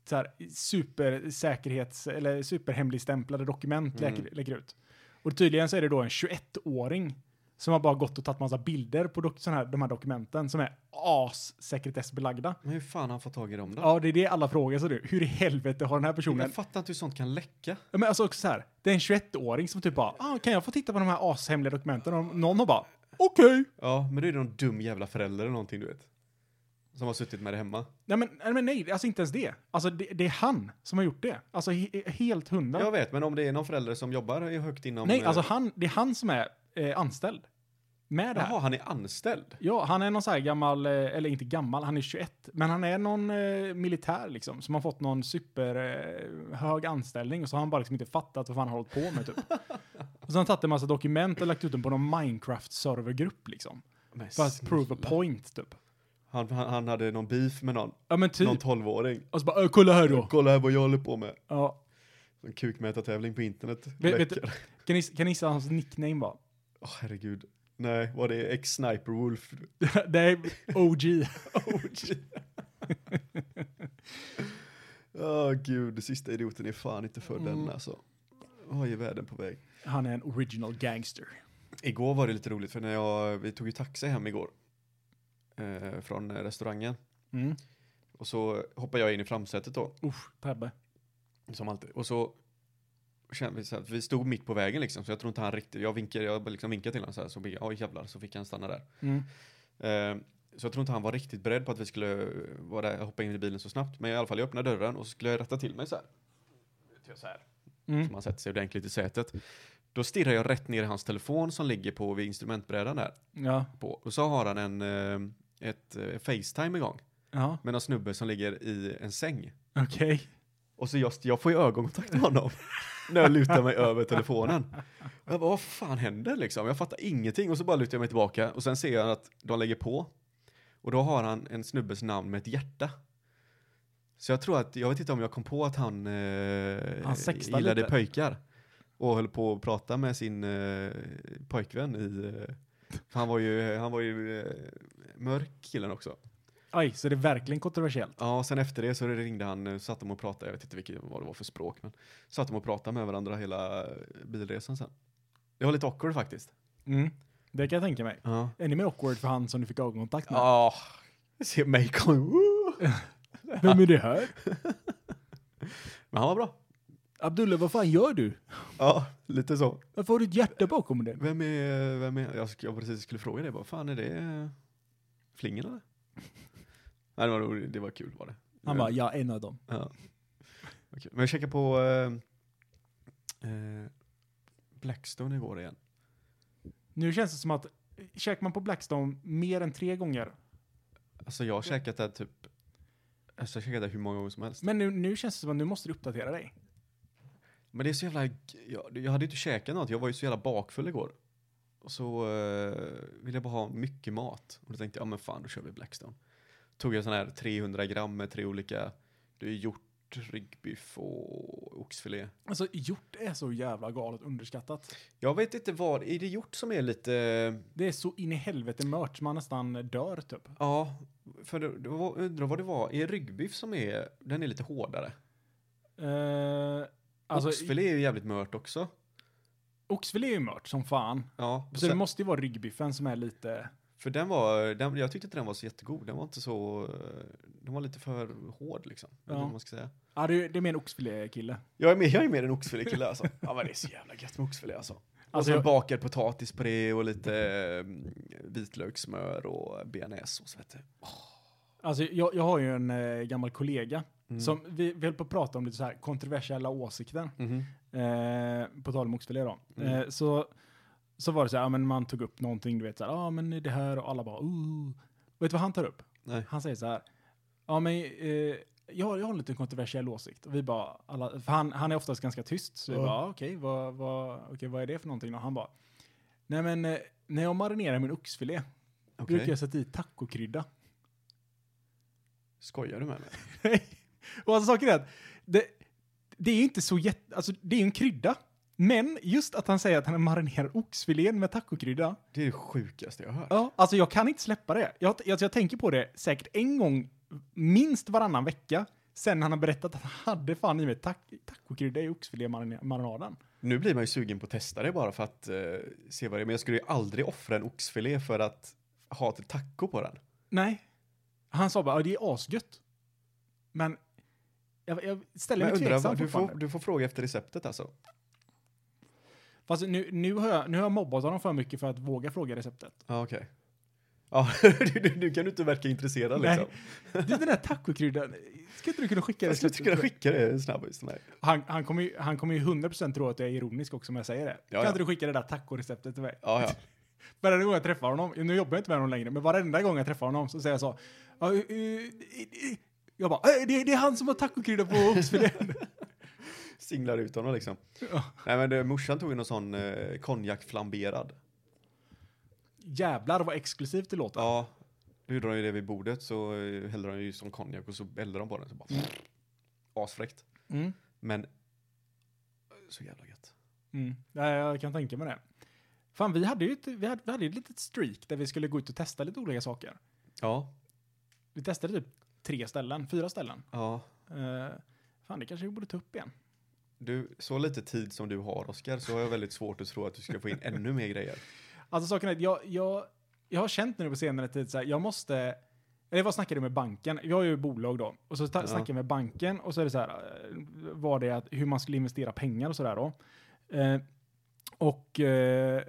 [0.09, 4.13] så här, supersäkerhets, eller superhemligstämplade dokument Mm.
[4.13, 4.75] lägger, lägger ut.
[5.21, 7.15] Och tydligen så är det då en 21-åring
[7.59, 10.59] som har bara gått och tagit massa bilder på dok- här, de här dokumenten som
[10.61, 12.55] är as-sekretessbelagda.
[12.61, 13.81] Men hur fan har han fått tag i dem då?
[13.81, 15.01] Ja, det är det alla frågar sig nu.
[15.03, 17.77] Hur i helvete har den här personen Jag fattar inte hur sånt kan läcka.
[17.91, 20.53] Ja, Men alltså också så här, det är en 21-åring som typ bara, ah, kan
[20.53, 22.13] jag få titta på de här ashemliga dokumenten?
[22.13, 22.85] Och någon har bara,
[23.17, 23.63] okej.
[23.81, 26.01] Ja, men då är det någon dum jävla förälder eller någonting du vet.
[26.93, 27.85] Som har suttit med det hemma.
[28.05, 29.53] Nej men, nej men nej, alltså inte ens det.
[29.71, 31.39] Alltså det, det är han som har gjort det.
[31.51, 32.79] Alltså he, helt hundra.
[32.79, 35.07] Jag vet, men om det är någon förälder som jobbar högt inom...
[35.07, 37.41] nej, eh, alltså han, det är han som är eh, anställd.
[38.11, 38.49] Med det här.
[38.51, 39.55] Jaha, han är anställd?
[39.59, 42.49] Ja, han är någon så här gammal, eh, eller inte gammal, han är 21.
[42.53, 47.49] Men han är någon eh, militär liksom, som har fått någon superhög eh, anställning och
[47.49, 49.35] så har han bara liksom inte fattat vad fan han har hållit på med typ.
[50.19, 53.47] och så har han tagit en massa dokument och lagt ut dem på någon Minecraft-servergrupp
[53.47, 53.81] liksom.
[54.13, 55.75] Men För att prove a point typ.
[56.29, 58.47] Han, han, han hade någon beef med någon, Ja men typ.
[58.47, 59.21] någon tolvåring.
[59.31, 60.27] Och så bara, "Ö, kolla här då.
[60.29, 61.35] Kolla här vad jag håller på med.
[61.47, 61.81] Ja.
[62.41, 63.87] En kukmätartävling på internet.
[63.99, 64.41] Vet- vet-.
[64.85, 66.37] Kan ni, kan ni gissa hans nickname var?
[66.79, 67.45] Åh herregud.
[67.77, 69.53] Nej, var det X-Sniper Wolf?
[70.13, 70.39] är
[70.75, 71.03] OG.
[71.65, 72.17] OG.
[75.13, 77.45] Åh gud, det sista idioten är fan inte för Mm.
[77.45, 77.99] den alltså.
[78.65, 79.59] Vad är världen på väg?
[79.85, 81.27] Han är en original gangster.
[81.83, 84.49] Igår var det lite roligt för när jag, vi tog ju taxi hem igår.
[85.55, 86.95] Eh, från restaurangen.
[87.31, 87.55] Mm.
[88.17, 89.95] Och så hoppade jag in i framsätet då.
[90.03, 90.71] Usch, Pebbe.
[91.53, 91.89] Som alltid.
[91.89, 92.33] Och så
[93.31, 95.03] kände vi att vi stod mitt på vägen liksom.
[95.03, 97.27] Så jag tror inte han riktigt, jag vinkade, jag liksom vinkade till honom så här.
[97.27, 98.81] Så oj jävlar, så fick han stanna där.
[98.99, 99.23] Mm.
[99.79, 100.23] Eh,
[100.57, 102.27] så jag tror inte han var riktigt beredd på att vi skulle
[102.59, 103.99] vara där, hoppa in i bilen så snabbt.
[103.99, 105.95] Men i alla fall, jag öppnade dörren och så skulle jag rätta till mig så
[105.95, 106.05] här.
[107.15, 107.37] Så här.
[107.87, 108.07] Mm.
[108.07, 109.33] Så man sätter sig ordentligt i sätet.
[109.93, 113.13] Då stirrar jag rätt ner i hans telefon som ligger på vid instrumentbrädan där.
[113.31, 113.65] Ja.
[113.79, 113.89] På.
[113.91, 116.99] Och så har han en, eh, ett eh, Facetime igång.
[117.31, 117.57] Ja.
[117.63, 119.51] Med en snubbe som ligger i en säng.
[119.75, 120.29] Okej.
[120.75, 122.49] Och så just, jag får ju ögonkontakt med honom.
[123.11, 124.75] när jag lutar mig över telefonen.
[125.25, 126.67] Och jag bara, vad fan händer liksom?
[126.67, 127.51] Jag fattar ingenting.
[127.51, 128.51] Och så bara lutar jag mig tillbaka.
[128.51, 130.07] Och sen ser jag att de lägger på.
[130.81, 132.89] Och då har han en snubbes namn med ett hjärta.
[134.17, 137.15] Så jag tror att, jag vet inte om jag kom på att han, eh, Han
[137.35, 137.89] gillade lite.
[137.89, 138.37] pojkar.
[138.97, 140.91] Och höll på att prata med sin eh,
[141.49, 142.55] pojkvän i, eh,
[143.11, 144.45] han var ju, han var ju eh,
[145.17, 146.15] mörk killen också.
[146.71, 148.15] Aj, så det är verkligen kontroversiellt.
[148.19, 150.75] Ja, sen efter det så ringde han, eh, satt de och pratade, jag vet inte
[150.75, 151.91] vilket, vad det var för språk, men
[152.27, 153.91] satt de och pratade med varandra hela eh,
[154.25, 154.89] bilresan sen.
[155.57, 156.51] Det var lite awkward faktiskt.
[156.85, 157.09] Mm.
[157.51, 158.19] Det kan jag tänka mig.
[158.23, 158.49] Ja.
[158.57, 160.37] Ännu mer awkward för han som du fick ögonkontakt med.
[160.37, 160.73] Ja,
[161.41, 162.33] se mig kom.
[163.61, 164.27] Vem är det här?
[166.09, 166.55] Men han var bra.
[167.19, 168.33] Abdullah, vad fan gör du?
[168.77, 169.77] Ja, lite så.
[169.93, 171.19] Varför har du ett hjärta bakom den?
[171.19, 174.49] Vem är, vem är, jag, jag precis skulle fråga det, vad fan är det?
[175.35, 175.81] Flingen eller?
[177.19, 178.35] Nej, det var, roligt, det var kul var det.
[178.63, 179.59] Han bara, ja, en av dem.
[179.67, 179.91] Ja.
[181.01, 181.11] Kul.
[181.11, 183.87] Men jag checkade på eh, eh,
[184.69, 185.75] Blackstone igår igen.
[186.93, 187.65] Nu känns det som att,
[188.15, 190.35] käkar man på Blackstone mer än tre gånger?
[191.25, 192.47] Alltså jag har käkat det typ,
[193.35, 194.63] alltså jag har käkat det hur många gånger som helst.
[194.63, 196.53] Men nu, nu känns det som att nu måste du uppdatera dig.
[197.71, 198.25] Men det är så jävla,
[198.67, 201.13] jag, jag hade inte käkat något, jag var ju så jävla bakfull igår.
[201.79, 202.73] Och så eh,
[203.21, 204.59] ville jag bara ha mycket mat.
[204.65, 206.13] Och då tänkte jag, ja men fan då kör vi Blackstone.
[206.79, 208.91] Tog jag sån här 300 gram med tre olika,
[209.37, 209.81] det är hjort,
[210.31, 212.27] ryggbiff och oxfilé.
[212.45, 214.95] Alltså hjort är så jävla galet underskattat.
[215.19, 217.11] Jag vet inte vad, är det hjort som är lite,
[217.73, 220.49] Det är så in i helvete mört man nästan dör typ.
[220.59, 220.95] ja,
[221.43, 224.63] för det, det var, undrar vad det var, är ryggbiff som är, den är lite
[224.63, 225.11] hårdare?
[226.01, 226.85] Uh,
[227.27, 228.87] alltså, Oxfilé är ju jävligt mört också.
[229.87, 231.23] oxfilé är ju mört som fan.
[231.37, 233.69] Ja, Så sen- det måste ju vara ryggbiffen som är lite...
[233.99, 236.83] för den var, den, jag tyckte inte den var så jättegod, den var inte så,
[236.83, 237.25] eh,
[237.61, 239.09] den var lite för hård liksom.
[239.25, 239.33] Ja.
[239.39, 239.89] vad man ska säga.
[240.15, 241.57] Ja, det, är- det är mer en oxfilé-kille.
[241.77, 243.23] Jag är mer, jag är mer en oxfilé-kille alltså.
[243.39, 244.93] Ja men det är så jävla gött med oxfilé alltså.
[244.93, 247.35] Och Alltså, så jag- bakad potatis på det och lite
[247.79, 250.77] mm, vitlökssmör och bearnaisesås vet du.
[251.81, 254.41] Alltså, jag, jag har ju en eh, gammal kollega Mm.
[254.41, 257.29] som vi, vi höll på att prata om lite så här kontroversiella åsikter.
[257.37, 257.57] Mhm.
[257.91, 259.59] Eh, på tal om oxfilé då.
[259.77, 259.93] Mm.
[259.93, 260.45] Eh, så,
[261.19, 263.11] så var det så här, ja, men man tog upp någonting, du vet så här,
[263.11, 264.89] ja men det här och alla bara, oh.
[265.39, 266.03] Vet du vad han tar upp?
[266.23, 266.43] Nej.
[266.49, 267.01] Han säger så här,
[267.65, 268.55] ja men eh,
[268.93, 270.45] jag, har- jag har en liten kontroversiell åsikt.
[270.45, 273.03] Och vi bara, alla, för han, han är oftast ganska tyst, så vi Ja.
[273.05, 275.35] bara, okej, vad, vad, okej, vad är det för någonting?
[275.35, 275.67] Och han bara,
[276.47, 278.61] nej men eh, när jag marinerar min oxfilé
[279.17, 279.25] Okej.
[279.37, 280.65] brukar jag sätta i tacokrydda.
[282.59, 283.29] Skojar du med mig?
[283.63, 283.83] Nej.
[284.45, 285.07] Och alltså saken är att
[285.45, 285.63] det,
[286.37, 288.35] det är inte så jätte, alltså det är ju en krydda.
[288.81, 292.15] Men just att han säger att han marinerar oxfilén med tacokrydda.
[292.31, 293.47] Det är det sjukaste jag har hört.
[293.49, 294.91] Ja, alltså jag kan inte släppa det.
[294.99, 297.09] Jag, jag, jag tänker på det säkert en gång,
[297.53, 301.15] minst varannan vecka, sen han har berättat att han hade fan i med tac,
[301.45, 303.35] tacokrydda i oxfilémarinaden.
[303.59, 305.55] Nu blir man ju sugen på att testa det bara för att eh,
[306.09, 306.45] se vad det är.
[306.45, 308.75] Men jag skulle ju aldrig offra en oxfilé för att
[309.09, 310.15] ha till taco på den.
[310.49, 310.81] Nej.
[311.49, 312.81] Han sa bara, ja, det är asgött.
[313.71, 313.97] Men
[314.85, 317.91] jag, jag ställer Men mig undrar, tveksam du får, du får fråga efter receptet alltså.
[319.69, 322.31] Fast nu, nu, har jag, nu har jag mobbat honom för mycket för att våga
[322.31, 322.93] fråga receptet.
[323.07, 323.49] Ja, okej.
[324.31, 324.47] Ja,
[325.15, 326.57] nu, kan du inte verka intresserad Nej.
[326.57, 326.67] liksom.
[327.27, 328.23] Du, den där tacokryddan,
[328.75, 329.57] skulle inte du kunna skicka Jag det?
[329.57, 330.59] skulle inte kunna skicka det
[330.91, 331.21] till mig.
[331.41, 334.15] Han, han kommer ju, han kommer ju 100% tro att jag är ironisk också om
[334.15, 334.57] jag säger det.
[334.67, 334.87] Ja, kan ja.
[334.87, 336.39] inte du skicka det där tacoreceptet till mig?
[336.41, 336.69] Ja, ja.
[337.41, 339.97] Varenda gång jag träffar honom, nu jobbar jag inte med honom längre, men varenda gång
[339.97, 340.97] jag träffar honom så säger jag så.
[341.39, 341.75] "Ja, eh, eh,
[342.71, 342.77] eh."
[343.17, 345.51] Jag bara, "Eh, det, det är han som har tacokrydda på oxfilén.
[346.79, 347.77] Singlar ut honom liksom.
[348.11, 348.23] Ja.
[348.45, 351.33] Nej men det, morsan tog ju någon sån eh, konjak flamberad.
[352.77, 354.39] Jävlar vad exklusivt det låter.
[354.39, 354.67] Ja,
[355.25, 357.95] då gjorde de ju det vid bordet så eh, hällde de ju som konjak och
[357.95, 358.87] så eldade de på den så bara
[359.93, 360.45] asfräckt.
[360.67, 360.93] Mm.
[361.19, 361.45] Men
[362.89, 363.53] så jävla gött.
[363.91, 364.15] Mm.
[364.31, 365.39] Ja, jag kan tänka mig det.
[366.13, 368.67] Fan, vi hade ju ett, vi hade, vi hade ett litet streak där vi skulle
[368.67, 369.97] gå ut och testa lite olika saker.
[370.41, 370.73] Ja,
[371.53, 372.07] Vi testade typ
[372.41, 373.63] tre ställen, fyra ställen.
[373.71, 374.01] ja.
[374.31, 374.69] Uh,
[375.27, 376.31] fan, det kanske vi borde ta upp igen.
[377.01, 380.05] Du, så lite tid som du har Oskar så har jag väldigt svårt att tro
[380.05, 381.35] att du ska få in ännu mer grejer.
[381.91, 383.05] Alltså saken är att jag, jag,
[383.49, 385.55] jag har känt nu på senare tid så här, jag måste,
[386.09, 387.19] eller vad snackade jag med banken?
[387.23, 388.67] Jag har ju bolag då, och så ta, Ja.
[388.67, 390.55] snackade jag med banken och så är det så här, eh,
[390.91, 393.11] var det att hur man skulle investera pengar och sådär då.
[393.77, 394.01] Eh,
[394.77, 395.83] och eh,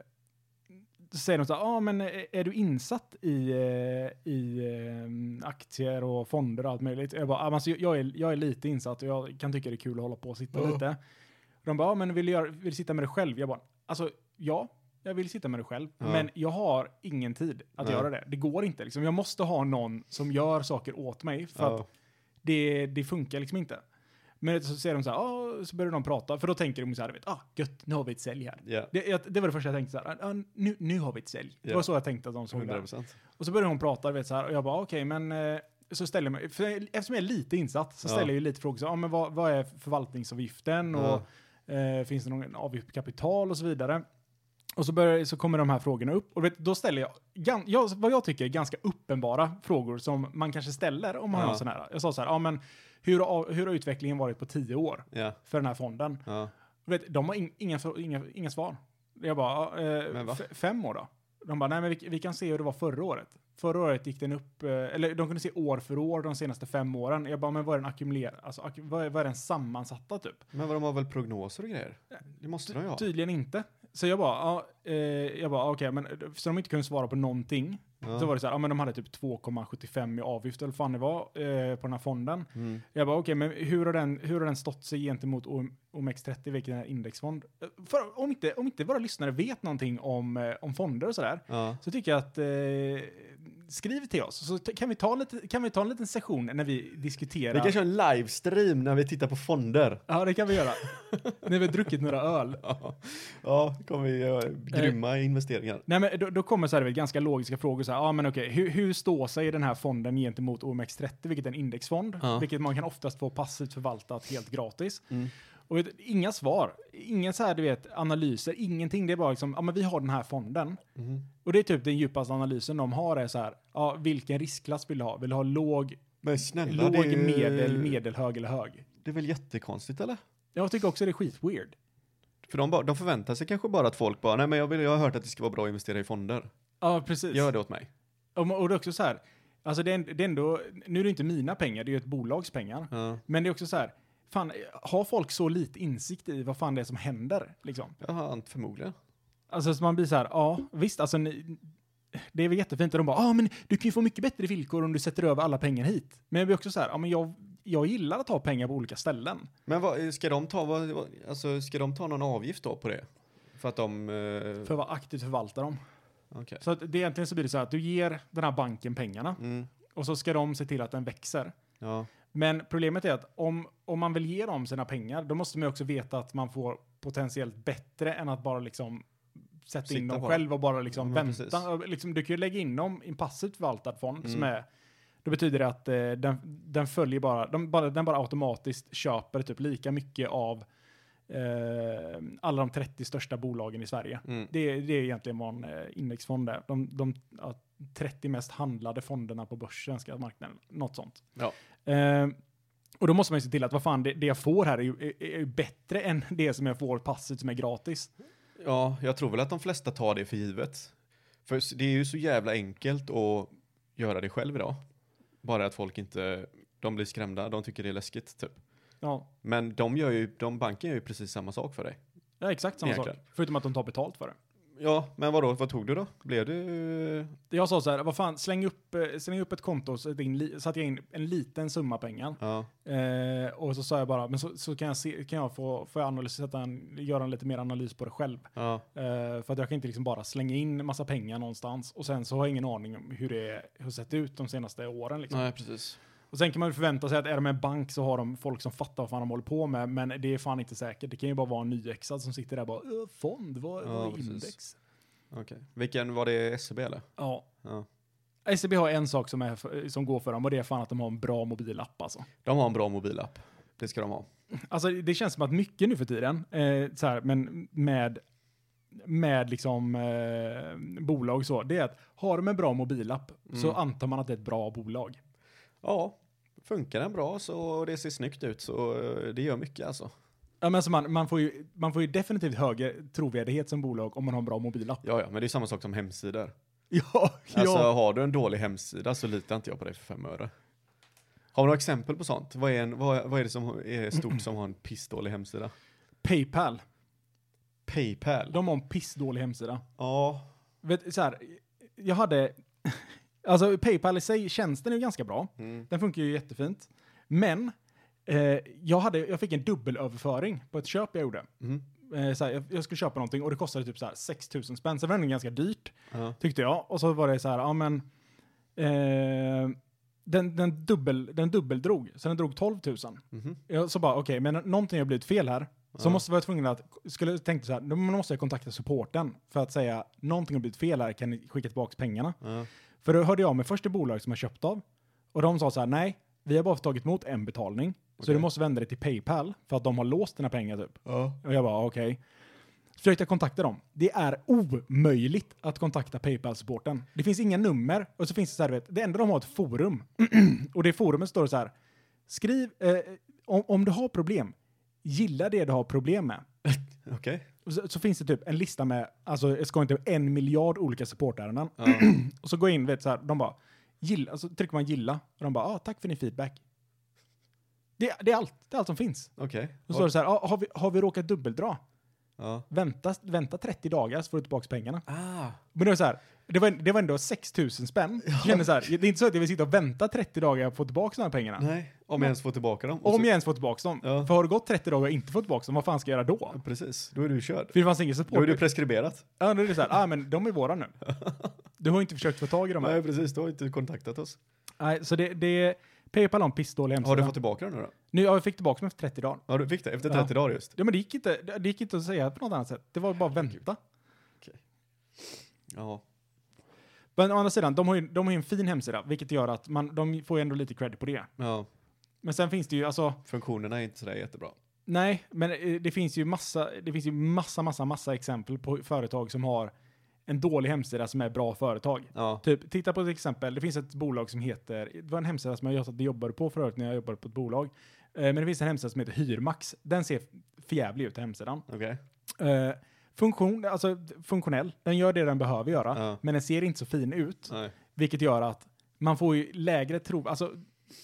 [1.18, 4.58] säger de så här, ah, men är du insatt i, eh, i
[5.42, 7.12] eh, aktier och fonder och allt möjligt?
[7.12, 9.74] Jag bara, ah, alltså, jag, är, jag är lite insatt och jag kan tycka det
[9.74, 10.66] är kul att hålla på och sitta Ja.
[10.72, 10.96] lite.
[11.64, 13.38] De bara, ja men vill du, göra, vill du sitta med det själv?
[13.38, 14.68] Jag bara, alltså ja,
[15.02, 15.88] jag vill sitta med det själv.
[15.98, 16.06] Ja.
[16.06, 17.94] Men jag har ingen tid att Nej.
[17.96, 18.24] göra det.
[18.26, 19.02] Det går inte liksom.
[19.02, 21.86] Jag måste ha någon som gör saker åt mig för att Ja,
[22.42, 23.80] det, det funkar liksom inte.
[24.42, 26.94] Men så säger de så här, ah, så börjar de prata, för då tänker de
[26.94, 28.61] så här, vet, ah, gött, nu har vi ett sälj här.
[28.66, 28.87] ja.
[28.92, 31.20] Det, jag, det var det första jag tänkte så här, ah, nu, nu har vi
[31.20, 31.59] ett sälj.
[31.62, 31.76] Det Ja.
[31.76, 32.81] var så jag tänkte att de såg 100 det.
[32.81, 33.16] procent.
[33.37, 35.59] Och så började hon prata, vet, så här, och jag bara, okej, men eh,
[35.90, 38.11] så ställer jag mig, för eftersom jag är lite insatt så Ja.
[38.12, 39.64] ställer jag ju lite frågor, så, ah, men vad, vad är
[40.14, 41.22] förvaltningsavgiften och
[41.66, 41.74] Ja.
[41.74, 44.03] eh, finns det någon avgift på kapital och så vidare.
[44.76, 47.62] Och så, börjar, så kommer de här frågorna upp och vet, då ställer jag, gan,
[47.66, 51.46] jag, vad jag tycker är ganska uppenbara frågor som man kanske ställer om man Ja.
[51.46, 51.88] har sån här.
[51.92, 52.61] Jag sa så här, ja men
[53.02, 56.18] hur, har- hur har utvecklingen varit på tio år Ja, för den här fonden?
[56.26, 56.48] ja.
[56.84, 58.76] Vet, de har in, inga, inga, inga svar.
[59.22, 61.08] Jag bara, eh, fem år då?
[61.46, 63.28] De bara, nej men vi, vi kan se hur det var förra året.
[63.56, 66.66] Förra året gick den upp, eh, eller de kunde se år för år de senaste
[66.66, 67.26] fem åren.
[67.26, 70.18] Jag bara, men vad är den ackumulerad, alltså ak- vad är, vad är den sammansatta
[70.18, 70.44] typ?
[70.50, 71.98] Men vad de har väl prognoser och grejer?
[72.40, 72.96] Det måste de ju ha.
[72.98, 73.62] Tydligen inte.
[73.92, 74.94] Så jag bara, ja, eh,
[75.40, 77.78] jag bara, okej, men så de inte kunde svara på någonting.
[78.00, 78.18] Ja.
[78.18, 80.92] Så var det så här, ja men de hade typ 2,75 i avgift eller fan
[80.92, 82.44] det var eh, på den här fonden.
[82.54, 82.80] Mm.
[82.92, 86.50] Jag bara, okej, men hur har, den, hur har den stått sig gentemot OM- OMX30,
[86.50, 87.44] vilken är indexfond?
[87.62, 91.14] Eh, För, om, inte, om inte våra lyssnare vet någonting om, eh, om fonder och
[91.14, 91.76] sådär, Ja.
[91.82, 92.44] så tycker jag att eh,
[93.70, 96.64] skriv till oss så kan vi ta, lite, kan vi ta en liten session när
[96.64, 97.54] vi diskuterar.
[97.54, 100.00] Vi kan köra en livestream när vi tittar på fonder.
[100.06, 100.70] Ja, det kan vi göra.
[101.40, 102.56] när vi har druckit några öl.
[102.62, 102.94] Ja,
[103.42, 105.83] ja kommer vi göra grymma investeringar.
[105.85, 107.83] Nej, men då, då kommer så här, vet, ganska logiska frågor.
[107.83, 111.46] Så här, ja, men okej, hur, hur står sig den här fonden gentemot OMX30, vilket
[111.46, 112.38] är en indexfond, Ja.
[112.38, 115.02] vilket man kan oftast få passivt förvaltat helt gratis.
[115.09, 115.28] Mm.
[115.70, 119.06] Och vet, inga svar, inga så här, du vet, analyser, ingenting.
[119.06, 120.76] Det är bara liksom, ja men vi har den här fonden.
[120.94, 121.20] Mhm.
[121.44, 124.90] Och det är typ den djupaste analysen de har är så här, ja vilken riskklass
[124.90, 125.16] vill du ha?
[125.16, 128.85] Vill du ha låg, Men snälla, låg, det är, medel, medelhög eller hög?
[129.02, 130.16] det är väl jättekonstigt eller?
[130.52, 131.76] Jag tycker också det är skitweird.
[132.48, 134.80] För de, bara, de förväntar sig kanske bara att folk bara, nej men jag, vill,
[134.80, 136.50] jag har hört att det ska vara bra att investera i fonder.
[136.80, 137.37] Ja, precis.
[137.37, 137.90] Gör det åt mig.
[138.35, 139.22] Och, och det är också så här,
[139.62, 141.96] alltså det är, det är ändå, nu är det inte mina pengar, det är ju
[141.96, 142.87] ett bolags pengar.
[142.90, 143.18] Ja.
[143.26, 143.94] Men det är också så här,
[144.32, 147.54] fan, har folk så lite insikt i vad fan det är som händer?
[147.62, 147.94] Liksom?
[148.08, 148.92] Ja, förmodligen.
[149.48, 151.56] Alltså så man blir så här, ja visst, alltså ni,
[152.32, 154.46] det är väl jättefint att de bara, ja men du kan ju få mycket bättre
[154.46, 156.18] villkor om du sätter över alla pengar hit.
[156.28, 157.32] Men jag blir också så här, ja men jag,
[157.64, 159.48] jag gillar att ha pengar på olika ställen.
[159.64, 163.04] Men vad, ska de ta, vad, alltså, ska de ta någon avgift då på det?
[163.56, 164.08] För att de...
[164.08, 165.76] eh, För att vara aktivt förvalta dem.
[166.28, 166.58] Okej.
[166.60, 168.94] Så att det egentligen så blir det så här att du ger den här banken
[168.94, 171.52] pengarna Mm, och så ska de se till att den växer.
[171.78, 172.06] ja.
[172.32, 175.68] Men problemet är att om, om man vill ge dem sina pengar, då måste man
[175.68, 179.02] också veta att man får potentiellt bättre än att bara liksom
[179.66, 180.30] sätta in Sitta dem bara.
[180.30, 181.76] själv och bara liksom Ja, vänta.
[181.86, 184.54] Liksom, du kan ju lägga in dem i en passivt förvaltad fond som Mm.
[184.54, 184.64] är
[185.22, 189.42] då betyder det att eh, den, den följer bara, de, bara, den bara automatiskt köper
[189.42, 190.64] typ lika mycket av
[191.28, 194.20] eh, alla de 30 största bolagen i Sverige.
[194.28, 194.48] Mm.
[194.50, 196.62] Det, det är egentligen vad en eh, indexfond är.
[196.66, 197.54] De, de ja,
[197.94, 201.24] 30 mest handlade fonderna på börsen, marknaden, något sånt.
[201.34, 201.52] Ja.
[201.92, 202.28] Eh,
[202.98, 204.78] och då måste man ju se till att vad fan, det, det jag får här
[204.78, 208.10] är ju, är, är ju bättre än det som jag får passivt som är gratis.
[208.64, 210.92] ja, jag tror väl att de flesta tar det för givet.
[211.44, 213.48] För det är ju så jävla enkelt att
[213.94, 214.74] göra det själv idag.
[215.40, 216.46] Bara att folk inte,
[216.80, 218.52] de blir skrämda, de tycker det är läskigt typ.
[219.00, 221.98] Ja, Men de gör ju, de banken gör ju precis samma sak för dig.
[222.38, 223.16] ja exakt samma Egentligen.
[223.16, 223.26] sak.
[223.34, 224.34] Förutom att de tar betalt för det.
[224.82, 226.06] Ja, men vadå, vad tog du då?
[226.22, 227.26] Blev du...
[227.50, 230.80] Jag sa så här, vad fan, släng upp, eh, släng upp ett konto in, satte
[230.80, 232.34] jag in en liten summa pengar.
[232.40, 235.54] Ja, Eh, och så sa jag bara, men så, så kan jag, se, kan jag
[235.54, 236.66] få, få analysera,
[236.96, 238.38] göra en lite mer analys på det själv.
[238.54, 242.06] ja, Eh, för att jag kan inte liksom bara slänga in massa pengar någonstans och
[242.06, 245.20] sen så har jag ingen aning om hur det har sett ut de senaste åren.
[245.20, 245.40] Liksom.
[245.40, 245.98] nej precis.
[246.30, 248.36] Och sen kan man ju förvänta sig att är de en bank så har de
[248.36, 251.10] folk som fattar vad fan de håller på med, men det är fan inte säkert.
[251.10, 253.84] Det kan ju bara vara en nyexad som sitter där och bara "Ö, fond, vad,
[253.84, 254.30] Ja, vad är precis.
[254.30, 254.76] index?
[255.30, 255.58] Okej.
[255.74, 257.00] Vilken, var det SEB eller?
[257.16, 257.44] Ja.
[257.62, 257.84] Ja.
[258.56, 260.88] SEB har en sak som, är som går för dem och det är fan att
[260.88, 262.24] de har en bra mobilapp alltså.
[262.44, 263.38] De har en bra mobilapp.
[263.76, 264.24] Det ska de ha.
[264.68, 268.18] Alltså det känns som att mycket nu för tiden, eh, så här, men med,
[269.04, 273.76] med liksom eh, bolag så, det är att har de en bra mobilapp så Mm.
[273.80, 275.20] antar man att det är ett bra bolag.
[275.82, 276.18] Ja,
[276.64, 280.10] funkar den bra så och det ser snyggt ut så eh, det gör mycket alltså.
[280.60, 284.16] Ja, men alltså man, man, får ju, man får ju definitivt högre trovärdighet som bolag
[284.16, 285.00] om man har en bra mobilapp.
[285.02, 286.52] Ja, ja, men det är samma sak som hemsidor.
[286.92, 287.92] Ja, Alltså ja.
[287.92, 290.50] har du en dålig hemsida så litar inte jag på dig för fem öre.
[291.52, 292.54] Har du några exempel på sånt?
[292.54, 295.70] Vad är, en, vad, vad är det som är stort som har en pissdålig hemsida?
[296.22, 296.82] Paypal,
[297.86, 298.52] Paypal?
[298.52, 299.80] de har en pissdålig hemsida.
[299.98, 300.40] Ja,
[300.80, 301.38] Vet, så här,
[301.96, 302.52] jag hade,
[303.46, 305.48] alltså Paypal i sig, tjänsten är ju ganska bra.
[305.59, 305.87] mm.
[305.90, 306.88] Den funkar ju jättefint.
[307.29, 307.72] Men
[308.24, 311.44] eh, jag, hade, jag fick en dubbelöverföring på ett köp jag gjorde.
[311.61, 311.83] Mm.
[312.14, 314.55] Eh, så här, jag, jag skulle köpa någonting och det kostade typ så här 6
[314.55, 315.00] 000 spänn.
[315.00, 316.35] Så det var ändå ganska dyrt, Ja.
[316.40, 316.85] tyckte jag.
[316.90, 318.03] Och så var det så här, ja men...
[318.76, 319.68] Eh,
[320.24, 322.96] den, den, dubbel, den dubbeldrog, så den drog 12 000.
[323.31, 323.57] Mhm.
[323.68, 325.66] Jag så bara, okej, men någonting har blivit fel här.
[325.98, 326.12] Så Ja.
[326.12, 329.72] måste vara tvungen att, skulle tänkte så här, då måste jag kontakta supporten för att
[329.72, 332.35] säga, någonting har blivit fel här, kan ni skicka tillbaka pengarna?
[332.40, 332.66] Ja.
[333.02, 334.80] För då hörde jag med första bolag som jag köpt av.
[335.32, 337.94] Och de sa så här, nej, vi har bara tagit emot en betalning.
[337.94, 338.34] Så Okej.
[338.34, 340.98] du måste vända dig till Paypal för att de har låst dina pengar typ.
[341.04, 341.32] Ja.
[341.44, 342.20] Och jag bara, okej.
[342.90, 343.76] Så försökte jag kontakta dem.
[343.92, 347.02] Det är omöjligt att kontakta Paypal-supporten.
[347.14, 349.38] Det finns inga nummer och så finns det så här, vet, det enda de har
[349.38, 350.02] ett forum.
[350.74, 351.70] och det forumet står det så här,
[352.26, 352.96] skriv, eh,
[353.46, 354.52] om, om du har problem,
[355.02, 356.44] gilla det du har problem med.
[357.10, 357.46] Okej.
[357.64, 360.78] Och så, så finns det typ en lista med, alltså jag ska inte en miljard
[360.78, 361.68] olika supportärenden.
[361.76, 361.84] Ja.
[362.42, 363.54] Och så går jag in, vet så här, de bara,
[364.00, 365.20] gilla, så trycker man gilla.
[365.38, 366.62] Och de bara, ah, tack för din feedback.
[367.96, 369.30] Det, det, är allt, det är allt som finns.
[369.36, 369.64] Okej.
[369.86, 371.76] Och så står det så här, ah, har, vi, har vi råkat dubbeldra?
[372.40, 372.62] Ja.
[372.68, 375.03] Vänta, vänta 30 dagar så får du tillbaka pengarna.
[375.05, 375.46] Ah.
[375.72, 378.22] Men det var så här, det var, det var ändå 6 000 spänn.
[378.26, 380.40] Jag kände så här, det är inte så att jag vill sitta och vänta 30
[380.40, 381.59] dagar och få tillbaka de här pengarna.
[381.61, 382.98] Nej, om jag ens får tillbaka dem.
[383.03, 384.00] Om så- jag ens får tillbaka dem.
[384.05, 384.26] Ja.
[384.26, 386.16] För har det gått 30 dagar och inte fått tillbaka dem, vad fan ska jag
[386.16, 386.61] göra då?
[386.64, 387.66] Precis, då är du körd.
[387.72, 388.46] För det fanns ingen Då är support.
[388.46, 389.24] du preskriberat.
[389.38, 390.87] Ja, då är det så här, ah, men de är våra nu.
[391.83, 392.92] Du har inte försökt få tag i dem här.
[392.92, 393.33] Nej, precis.
[393.35, 394.38] Du har inte kontaktat oss.
[394.81, 395.74] Nej, så det, det
[396.12, 397.10] Paypal har en pissdålig hemsida.
[397.10, 397.90] Har du fått tillbaka den nu då?
[398.10, 399.38] Nu, ja, jag fick tillbaka dem efter 30 dagar.
[399.46, 400.14] Ja, du fick det efter Ja.
[400.14, 400.72] 30 dagar just.
[400.76, 402.84] Ja, men det gick inte, det gick inte att säga på något annat sätt.
[402.92, 403.76] Det var bara att vänta.
[405.76, 406.02] Ja.
[407.14, 409.48] Men å andra sidan, de har ju, de har ju en fin hemsida, vilket gör
[409.48, 411.24] att man, de får ju ändå lite cred på det.
[411.36, 411.66] ja.
[412.22, 414.48] Men sen finns det ju, alltså, Funktionerna är inte sådär jättebra.
[414.84, 418.76] nej, men eh, det finns ju massa, det finns ju massa, massa, massa exempel på
[418.76, 419.72] företag som har
[420.30, 422.10] en dålig hemsida som är bra företag.
[422.14, 422.40] Ja.
[422.44, 425.56] Typ, titta på ett exempel, det finns ett bolag som heter, det var en hemsida
[425.56, 427.66] som jag jobbade på förut när jag jobbade på ett bolag.
[428.14, 429.74] Eh, Men det finns en hemsida som heter Hyrmax.
[429.82, 430.20] Den ser
[430.68, 431.62] förjävlig ut, hemsidan.
[431.68, 431.96] Okej.
[432.38, 432.74] Eh,
[433.14, 436.18] funktion, alltså funktionell, den gör det den behöver göra, Ja.
[436.20, 437.48] men den ser inte så fin ut.
[437.52, 437.70] Nej.
[437.94, 438.66] Vilket gör att
[438.98, 440.52] man får ju lägre tro, alltså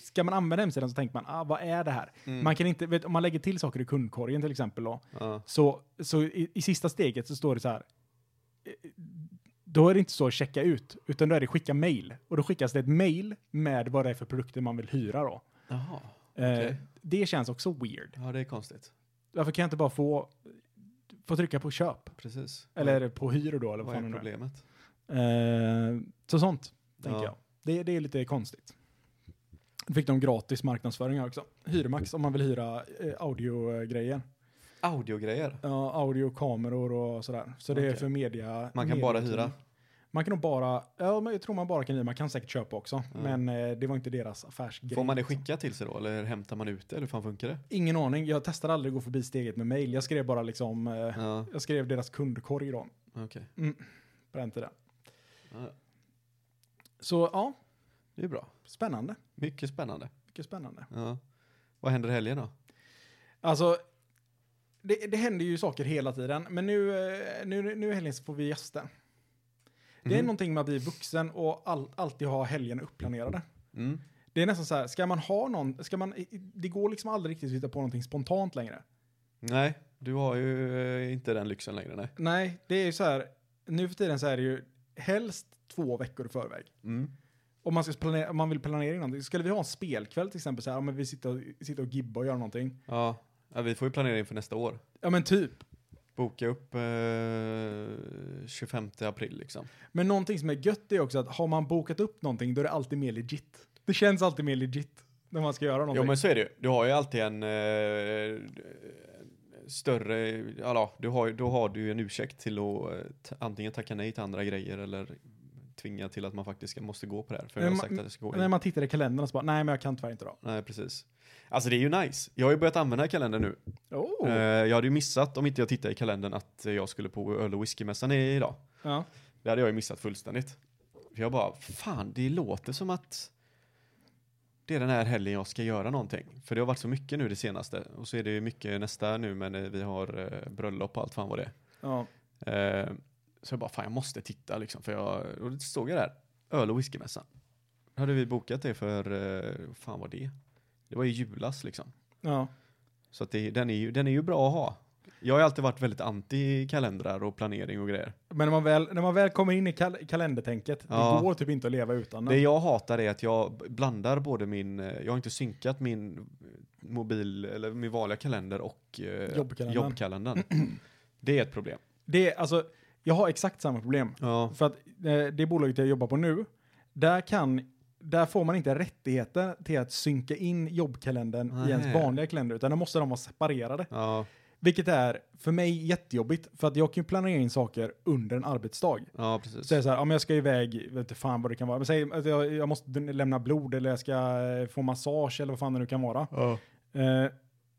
[0.05, 2.13] ska man använda hemsidan så tänker man, ah, vad är det här?
[2.25, 2.45] Mm.
[2.45, 5.43] Man kan inte, vet, om man lägger till saker i kundkorgen till exempel då, Ja.
[5.47, 7.83] så, så i, i sista steget så står det så här,
[8.65, 8.73] eh,
[9.77, 12.15] då är det inte så checka ut, utan då är det skicka mail.
[12.29, 15.23] Och då skickas det ett mail med vad det är för produkter man vill hyra
[15.23, 15.43] då.
[15.69, 16.01] Jaha.
[16.35, 16.77] Eh, Okej.
[17.03, 18.15] Det känns också weird.
[18.17, 18.93] Ja, det är konstigt.
[19.33, 20.29] Varför kan jag inte bara få,
[21.27, 22.17] få trycka på köp?
[22.17, 22.69] Precis.
[22.75, 24.65] Eller på hyr då, eller vad vad fan är problemet?
[25.09, 27.25] Eh, så sånt, tänker Ja.
[27.25, 27.35] jag.
[27.63, 28.75] Det, det är lite konstigt.
[29.87, 31.45] Då fick de gratis marknadsföring också.
[31.65, 34.21] Hyrmax om man vill hyra eh, audiogrejer.
[34.81, 35.57] Audiogrejer.
[35.63, 37.53] Ja, audio, kameror och sådär.
[37.59, 38.71] Så det är för media.
[38.75, 39.41] Man kan bara mediateam.
[39.41, 39.53] hyra.
[40.17, 43.03] Man kan nog bara, ja jag tror man bara kan man kan säkert köpa också.
[43.15, 43.21] Ja.
[43.21, 44.95] Men eh, det var inte deras affärsgrej.
[44.95, 47.23] Får man det skickat till sig då, eller hämtar man ut det, eller hur fan
[47.23, 47.59] funkar det?
[47.69, 49.93] Ingen aning, jag testade aldrig att gå förbi steget med mail.
[49.93, 53.43] Jag skrev bara liksom, eh, Ja, jag skrev deras kundkorg då, okej.
[54.33, 54.71] på den tiden.
[55.53, 55.71] Ja,
[57.01, 57.53] Så ja,
[58.15, 58.49] det är bra.
[58.65, 59.15] spännande.
[59.35, 60.11] Mycket spännande.
[60.27, 60.87] Mycket spännande.
[60.95, 61.19] Ja.
[61.81, 62.49] Vad händer i helgen då?
[63.41, 63.77] Alltså,
[64.83, 68.35] det, det händer ju saker hela tiden, men nu, eh, nu, nu helgen så får
[68.35, 68.89] vi gäster.
[70.09, 70.27] Det är Mhm.
[70.27, 73.43] någonting med att bli vuxen och all, alltid ha helgen uppplanerade.
[73.77, 74.01] Mm.
[74.33, 76.15] Det är nästan så här, ska man ha någon, ska man,
[76.55, 78.83] det går liksom aldrig riktigt att hitta på någonting spontant längre.
[79.41, 82.09] Nej, du har ju eh, inte den lyxen längre, nej.
[82.17, 83.27] Nej, det är ju så här,
[83.67, 84.65] nu för tiden så är det ju
[84.97, 86.65] helst två veckor i förväg.
[86.85, 87.11] Mm.
[87.63, 89.23] Om man, ska planera, om man vill planera in någonting.
[89.23, 91.89] Skulle vi ha en spelkväll till exempel, så här, om vi sitter och, sitter och
[91.89, 92.79] gibbar och gör någonting.
[92.87, 93.17] Ja.
[93.55, 94.79] ja, vi får ju planera inför nästa år.
[95.01, 95.65] Ja men typ.
[96.17, 96.81] Boka upp eh,
[98.47, 99.69] 25 april liksom.
[99.93, 102.65] Men någonting som är gött är också att har man bokat upp någonting då är
[102.65, 103.67] det alltid mer legit.
[103.85, 106.03] Det känns alltid mer legit när man ska göra någonting.
[106.03, 106.49] Jo men så är det ju.
[106.59, 108.41] Du har ju alltid en eh,
[109.67, 113.95] större, ja, du har, då har du ju en ursäkt till att eh, antingen tacka
[113.95, 115.09] nej till andra grejer eller
[115.77, 117.49] tvinga till att man faktiskt ska, måste gå på det här.
[117.49, 118.51] För jag har sagt att jag ska gå När in.
[118.51, 120.39] man tittar i kalendern och så bara, nej men jag kan tyvärr inte då.
[120.41, 121.07] Nej, precis.
[121.49, 122.31] Alltså det är ju nice.
[122.35, 123.57] Jag har ju börjat använda kalendern nu.
[123.91, 124.31] Oh.
[124.31, 127.35] Eh, jag hade ju missat, om inte jag tittade i kalendern, att jag skulle på
[127.35, 128.55] öl och whiskymässan idag.
[128.83, 129.05] Ja.
[129.43, 130.57] Det hade jag ju missat fullständigt.
[131.15, 133.31] För jag bara, fan, det låter som att
[134.65, 136.27] det är den här helgen jag ska göra någonting.
[136.45, 137.81] För det har varit så mycket nu det senaste.
[137.97, 141.03] Och så är det ju mycket nästa nu, men eh, vi har eh, bröllop och
[141.03, 142.07] allt fan vad det ja.
[142.41, 142.93] är.
[143.47, 144.83] Så jag bara, fan jag måste titta liksom.
[144.83, 146.13] För jag, och då stod jag där,
[146.51, 147.25] öl och whiskymässan.
[147.95, 149.13] Hade vi bokat det för,
[149.45, 150.31] eh, fan vad det?
[150.89, 151.93] Det var ju julas liksom.
[152.21, 152.47] ja.
[153.11, 154.77] Så att det, den, är ju, den är ju bra att ha.
[155.21, 158.13] Jag har ju alltid varit väldigt anti kalendrar och planering och grejer.
[158.29, 161.15] Men när man väl, när man väl kommer in i kal kalendertänket, Ja.
[161.17, 162.43] det går typ inte att leva utan Det den.
[162.43, 166.27] jag hatar är att jag blandar både min, eh, jag har inte synkat min
[166.81, 169.73] mobil, eller min vanliga kalender och eh, Jobbkalendern.
[169.85, 170.43] jobbkalendern.
[171.21, 171.79] Det är ett problem.
[172.05, 172.65] Det är, alltså,
[173.07, 174.15] jag har exakt samma problem.
[174.21, 174.73] Ja, För att
[175.05, 176.45] eh, det bolaget jag jobbar på nu,
[176.93, 177.61] där kan
[177.99, 182.03] där får man inte rättigheter till att synka in jobbkalendern i ens Nej.
[182.03, 183.87] vanliga kalender, utan då måste de vara separerade.
[183.91, 184.25] ja,
[184.61, 188.45] Vilket är för mig jättejobbigt, för att jag kan ju planera in saker under en
[188.45, 188.99] arbetsdag.
[189.17, 189.67] ja precis.
[189.67, 191.69] Så är det så här, om jag ska iväg, vet inte fan vad det kan
[191.69, 195.41] vara, men säg att jag, jag måste lämna blod eller jag ska eh, få massage
[195.41, 196.27] eller vad fan det nu kan vara.
[196.31, 196.59] Ja.
[197.01, 197.31] Eh,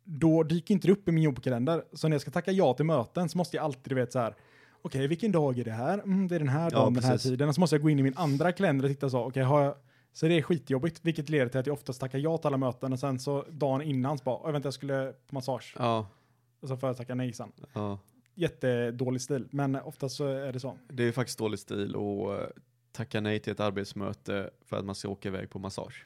[0.03, 1.83] då dyker inte det upp i min jobbkalender.
[1.93, 4.19] Så när jag ska tacka ja till möten så måste jag alltid, du vet så
[4.19, 4.35] här,
[4.87, 5.97] okej vilken dag är det här?
[5.99, 7.49] Mm, det är den här Ja, dagen, den här tiden.
[7.49, 9.61] Och så måste jag gå in i min andra kalender och titta så, okej har
[9.63, 9.75] jag,
[10.13, 12.93] så det är skitjobbigt, vilket leder till att jag oftast tackar ja till alla möten
[12.93, 15.75] och sen så dagen innan så bara, "Oj, vänta jag skulle på massage.
[15.79, 16.07] Ja,
[16.61, 17.51] Och så får jag tacka nej sen.
[17.73, 17.99] ja.
[18.35, 20.77] Jättedålig stil, men oftast så är det så.
[20.89, 22.47] Det är faktiskt dålig stil att eh,
[22.91, 26.05] tacka nej till ett arbetsmöte för att man ska åka iväg på massage.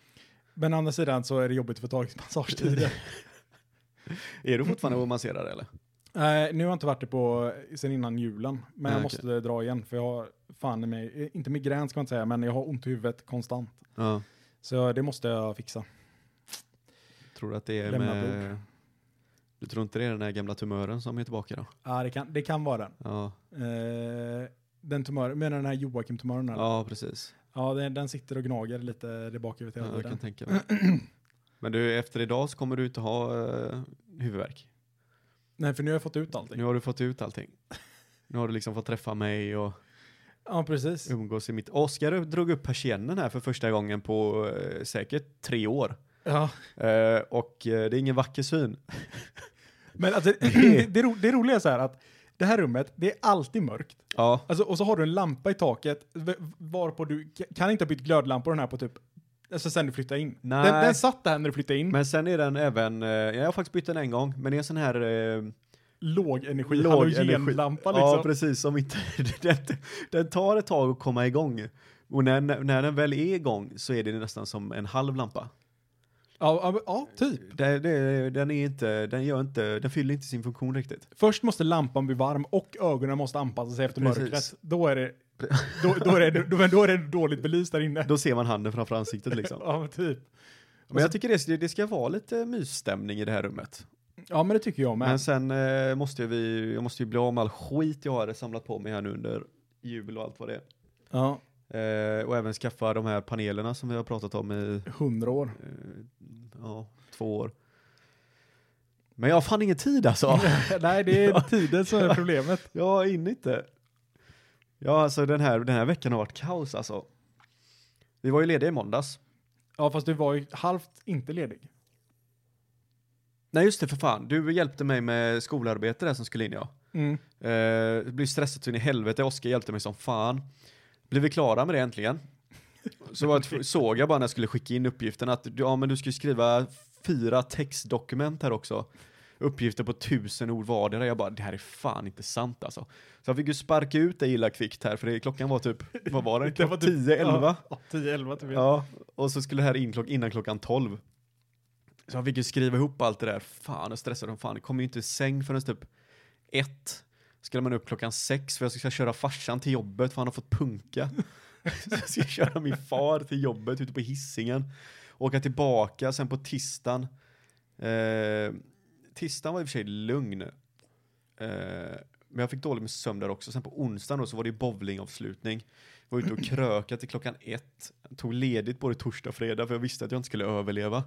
[0.54, 2.94] Men å andra sidan så är det jobbigt att få tag i massagetider.
[4.44, 5.65] Är du fortfarande och masserar eller?
[6.13, 9.03] Nej, nu har jag inte varit det på sen innan julen, men Nej, jag okej.
[9.03, 12.26] måste dra igen för jag har fan i mig, inte migrän ska man inte säga,
[12.26, 13.70] men jag har ont i huvudet konstant.
[13.95, 14.22] Ja.
[14.62, 15.84] Så det måste jag fixa.
[17.38, 18.57] Tror du att det är Lämna med...
[19.59, 21.66] Du tror inte det är den här gamla tumören som är tillbaka då?
[21.84, 22.91] Ja, det kan, det kan vara den.
[22.97, 24.49] Ja, Eh,
[24.82, 26.47] Den tumören, menar den här Joakim-tumören?
[26.47, 27.34] Ja, precis.
[27.53, 30.12] Ja, den, den sitter och gnager lite där bak i Ja, hela jag tiden.
[30.12, 30.59] kan tänka mig.
[31.59, 33.82] Men du, efter idag så kommer du inte ha uh,
[34.20, 34.68] huvudvärk.
[35.56, 36.58] Nej, för nu har jag fått ut allting.
[36.58, 37.49] Nu har du fått ut allting.
[38.28, 39.72] Nu har du liksom fått träffa mig och
[40.45, 41.12] Ja, precis.
[41.12, 41.70] umgås i mitt...
[41.70, 45.95] Oskar drog upp persiennen här för första gången på eh, säkert tre år.
[46.24, 46.49] Ja.
[46.76, 48.78] Eh, och eh, det är ingen vacker syn.
[49.93, 52.04] Men alltså, det, det, ro, det roliga är så här att
[52.38, 53.97] det här rummet, det är alltid mörkt.
[54.18, 55.99] Ja, Alltså, och så har du en lampa i taket
[56.58, 58.93] varpå du kan inte ha bytt glödlampor den här på typ,
[59.52, 60.36] alltså sen du flyttade in.
[60.41, 60.72] Nej.
[60.72, 61.89] Den, den satt där när du flyttade in.
[61.89, 64.56] men sen är den även, eh, jag har faktiskt bytt den en gång, men det
[64.56, 65.43] är en sån här eh,
[65.99, 67.34] låg energi, låg energi.
[67.34, 68.10] halogenlampa liksom.
[68.10, 68.97] Ja, precis, som inte,
[69.41, 69.56] den,
[70.10, 71.68] den tar ett tag att komma igång.
[72.10, 75.49] Och när, när den väl är igång så är det nästan som en halv lampa.
[76.39, 77.58] Ja, ja, ja, typ.
[77.58, 81.08] Det, det, den är inte, den gör inte, den fyller inte sin funktion riktigt.
[81.16, 84.24] Först måste lampan bli varm och ögonen måste anpassa sig efter Precis.
[84.24, 84.54] mörkret.
[84.62, 85.12] Då är det,
[85.84, 88.04] då, då, är det, då, då är det dåligt belyst där inne.
[88.04, 89.62] Då ser man handen framför ansiktet liksom.
[89.66, 90.20] Ja, men typ.
[90.88, 93.86] Men jag tycker det, det ska vara lite mysstämning i det här rummet.
[94.28, 95.08] Ja, men det tycker jag med.
[95.08, 98.34] Men sen eh, måste vi, jag måste ju bli av med all skit jag har
[98.34, 99.44] samlat på mig här nu under
[99.82, 100.62] jul och allt vad det är.
[101.12, 101.42] Ja,
[101.74, 105.52] Eh, och även skaffa de här panelerna som vi har pratat om i hundra år.
[105.64, 106.06] eh,
[106.62, 106.88] ja,
[107.18, 107.52] två år.
[109.16, 110.39] Men jag har fan ingen tid alltså.
[110.82, 112.70] Nej, det är tiden som är problemet.
[112.72, 113.66] jag är inne inte.
[114.84, 117.05] Ja, alltså den här, den här veckan har varit kaos alltså.
[118.21, 119.19] Vi var ju lediga i måndags.
[119.77, 121.69] Ja, fast du var ju halvt inte ledig.
[123.51, 126.69] Nej just det för fan, du hjälpte mig med skolarbete där som skulle in ja.
[126.93, 127.17] Mm.
[127.39, 130.41] Eh, blev stressat in i helvete, Oskar hjälpte mig som fan.
[131.09, 132.19] Blev vi klara med det äntligen?
[133.13, 135.97] Så var såg jag bara när jag skulle skicka in uppgiften att ja, men du
[135.97, 136.67] ska skriva
[137.05, 138.86] fyra textdokument här också.
[139.42, 141.06] Uppgifter på tusen ord vardera.
[141.06, 142.86] Jag bara, det här är fan inte sant alltså.
[143.22, 145.84] Så jag fick ju sparka ut det illa kvickt här, för det, klockan var typ,
[146.12, 146.52] vad var det?
[146.58, 147.56] Det var typ- 10, 11?
[147.70, 148.52] Ja, 10, 11 typ.
[148.52, 148.86] Ja,
[149.16, 150.98] och så skulle det här in klock, innan klockan 12.
[152.08, 153.39] Så jag fick ju skriva ihop allt det där.
[153.39, 154.56] Fan, och stressade som fan.
[154.56, 155.86] Det kom ju inte i säng förrän typ
[156.52, 157.04] ett.
[157.42, 160.32] Skulle man upp klockan sex för jag ska köra farsan till jobbet för han har
[160.32, 161.10] fått punka.
[161.64, 164.64] så jag ska köra min far till jobbet ute på hissingen.
[165.18, 167.08] Åka tillbaka sen på tisdagen.
[167.78, 168.54] Eh,
[169.22, 170.41] tisdagen var i och för sig lugn.
[170.41, 170.47] Eh,
[172.28, 173.51] men jag fick dåligt med sömn där också.
[173.51, 175.65] Sen på onsdagen då så var det bowlingavslutning.
[176.09, 177.91] Var ute och kröka till klockan ett.
[178.17, 181.03] Tog ledigt både torsdag och fredag för jag visste att jag inte skulle överleva.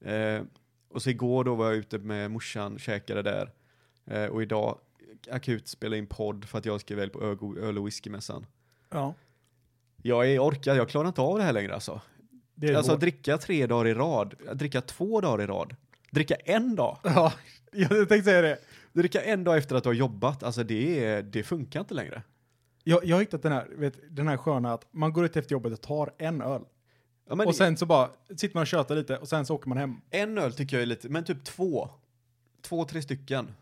[0.00, 0.42] Eh,
[0.88, 3.50] och så igår då var jag ute med morsan, käkade där.
[4.04, 4.78] Eh, och idag
[5.30, 7.20] akut spela in podd för att jag ska väl på
[7.60, 8.46] öl- och whiskymässan.
[8.90, 9.14] Ja.
[10.02, 12.00] Jag är orkad, jag klarar inte av det här längre alltså.
[12.76, 13.00] Alltså hårt.
[13.00, 15.76] dricka tre dagar i rad, dricka två dagar i rad,
[16.14, 17.32] dricka en dag, Ja,
[17.72, 18.58] jag tänkte säga det.
[18.92, 22.22] dricka en dag efter att du har jobbat, alltså det, är, det funkar inte längre.
[22.84, 25.52] Jag, jag har hittat den här, vet, den här sköna att man går ut efter
[25.52, 26.62] jobbet och tar en öl.
[27.28, 29.54] Ja, men och det- sen så bara sitter man och tjötar lite och sen så
[29.54, 29.96] åker man hem.
[30.10, 31.90] En öl tycker jag är lite, men typ två.
[32.62, 33.54] Två, tre stycken.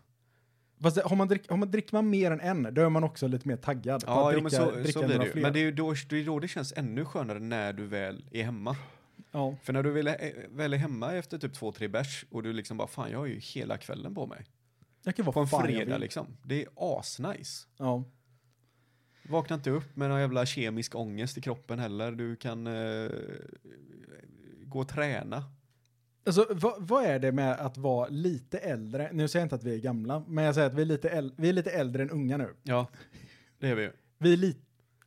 [0.81, 3.27] Fast har man, drick, har man, dricker man mer än en, då är man också
[3.27, 4.05] lite mer taggad.
[4.05, 5.41] på Ja, att jo, men dricka- så, dricka så blir det ju.
[5.41, 8.25] Men det är ju då, det är då det känns ännu skönare när du väl
[8.31, 8.75] är hemma.
[9.33, 9.55] Ja.
[9.63, 12.53] För när du väl är, väl är hemma efter typ två, tre bärs och du
[12.53, 14.45] liksom bara, fan jag har ju hela kvällen på mig.
[15.03, 16.37] Jag kan vara På en fredag liksom.
[16.43, 17.67] Det är asnice.
[17.77, 18.03] Ja.
[19.29, 22.11] Vakna inte upp med någon jävla kemisk ångest i kroppen heller.
[22.11, 23.11] Du kan eh,
[24.65, 25.43] gå och träna.
[26.25, 29.09] Alltså, vad, vad är det med att vara lite äldre?
[29.13, 31.09] Nu säger jag inte att vi är gamla, men jag säger att vi är lite,
[31.09, 32.55] äl, vi är lite äldre än unga nu.
[32.63, 32.87] Ja,
[33.59, 33.91] det är vi ju.
[34.17, 34.55] Vi är li,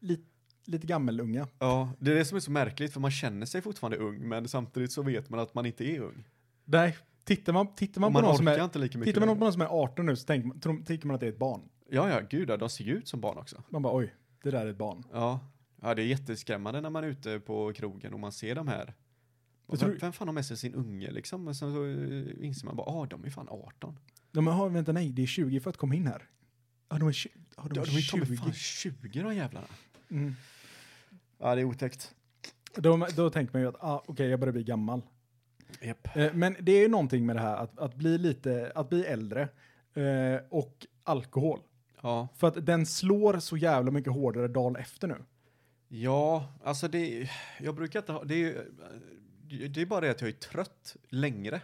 [0.00, 0.20] li,
[0.68, 1.48] lite gammelunga.
[1.58, 4.48] Ja, det är det som är så märkligt för man känner sig fortfarande ung men
[4.48, 6.24] samtidigt så vet man att man inte är ung.
[6.64, 9.52] Nej, tittar man, tittar man, Och på man någon som är, tittar man på någon
[9.52, 11.60] som är 18 nu så tänker man, tror, tänker man att det är ett barn.
[11.90, 13.62] Ja, ja, gud ja, de ser ju ut som barn också.
[13.68, 15.04] Man bara oj, det där är ett barn.
[15.12, 15.40] Ja.
[15.82, 18.94] ja, det är jätteskrämmande när man är ute på krogen och man ser de här.
[19.68, 21.44] Vem, tror- vem fan har med sig sin unge liksom?
[21.44, 23.98] Men sen så eh, inser man bara, ah, de är fan 18.
[24.32, 26.22] De har, vänta nej, det är 20 för att komma in här.
[26.88, 28.36] Ja, de är, tju- ja, de är de är ta mig 20.
[28.36, 29.66] fan 20 de jävlarna.
[30.10, 30.34] Mm.
[31.38, 32.14] Ja, det är otäckt.
[32.74, 35.02] Då, då tänker man ju att, ah, okej, jag börjar bli gammal.
[35.80, 36.16] Japp.
[36.16, 39.04] Eh, men det är ju någonting med det här att, att bli lite, att bli
[39.04, 39.48] äldre
[39.94, 41.60] eh, och alkohol.
[42.02, 42.28] Ja.
[42.36, 45.16] För att den slår så jävla mycket hårdare dagen efter nu.
[45.88, 47.30] Ja, alltså det,
[47.60, 50.96] jag brukar inte ha, det är ju, det är bara det att jag är trött
[51.08, 51.60] längre.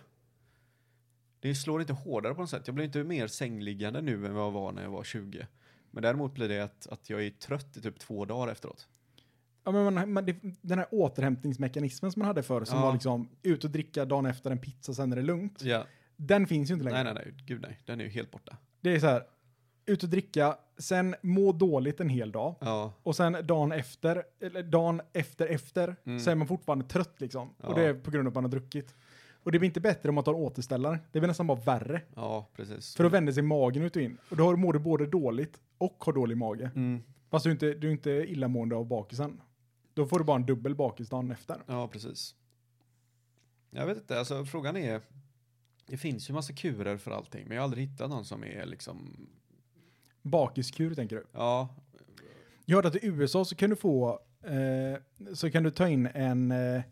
[1.40, 2.62] Det slår inte hårdare på något sätt.
[2.66, 5.46] Jag blir inte mer sängliggande nu än vad jag var när jag var 20.
[5.90, 8.88] Men däremot blir det att, att jag är trött i typ två dagar efteråt.
[9.64, 12.84] Ja, men man, man, det, den här återhämtningsmekanismen som man hade förr, som Ja.
[12.84, 15.62] var liksom ut och dricka dagen efter en pizza, sen är det lugnt.
[15.62, 15.84] Ja.
[16.16, 17.04] Den finns ju inte längre.
[17.04, 18.56] Nej, nej, nej, gud nej, den är ju helt borta.
[18.80, 19.22] Det är så här,
[19.86, 22.54] ut och dricka, sen må dåligt en hel dag.
[22.60, 26.20] Ja, Och sen dagen efter, eller dagen efter efter, Mm.
[26.20, 27.50] så är man fortfarande trött liksom.
[27.62, 27.68] Ja.
[27.68, 28.94] Och det är på grund av att man har druckit.
[29.44, 30.98] Och det blir inte bättre om man tar en återställare.
[31.12, 32.00] Det blir nästan bara värre.
[32.14, 32.96] ja, precis.
[32.96, 34.18] För då vänder sig magen ut och in.
[34.30, 36.70] Och då mår du både dåligt och har dålig mage.
[36.74, 37.02] Mm.
[37.30, 39.40] Fast du är inte, du är inte illamående av bakisen.
[39.94, 41.62] Då får du bara en dubbel bakis dagen efter.
[41.66, 42.34] Ja, precis.
[43.70, 45.00] Jag vet inte, alltså frågan är,
[45.86, 48.66] det finns ju massa kurer för allting, men jag har aldrig hittat någon som är
[48.66, 49.26] liksom,
[50.22, 51.24] Bakiskur tänker du.
[51.32, 51.68] ja,
[52.64, 56.06] Jag hörde att i USA så kan du få, eh, så kan du ta in
[56.06, 56.82] en, eh,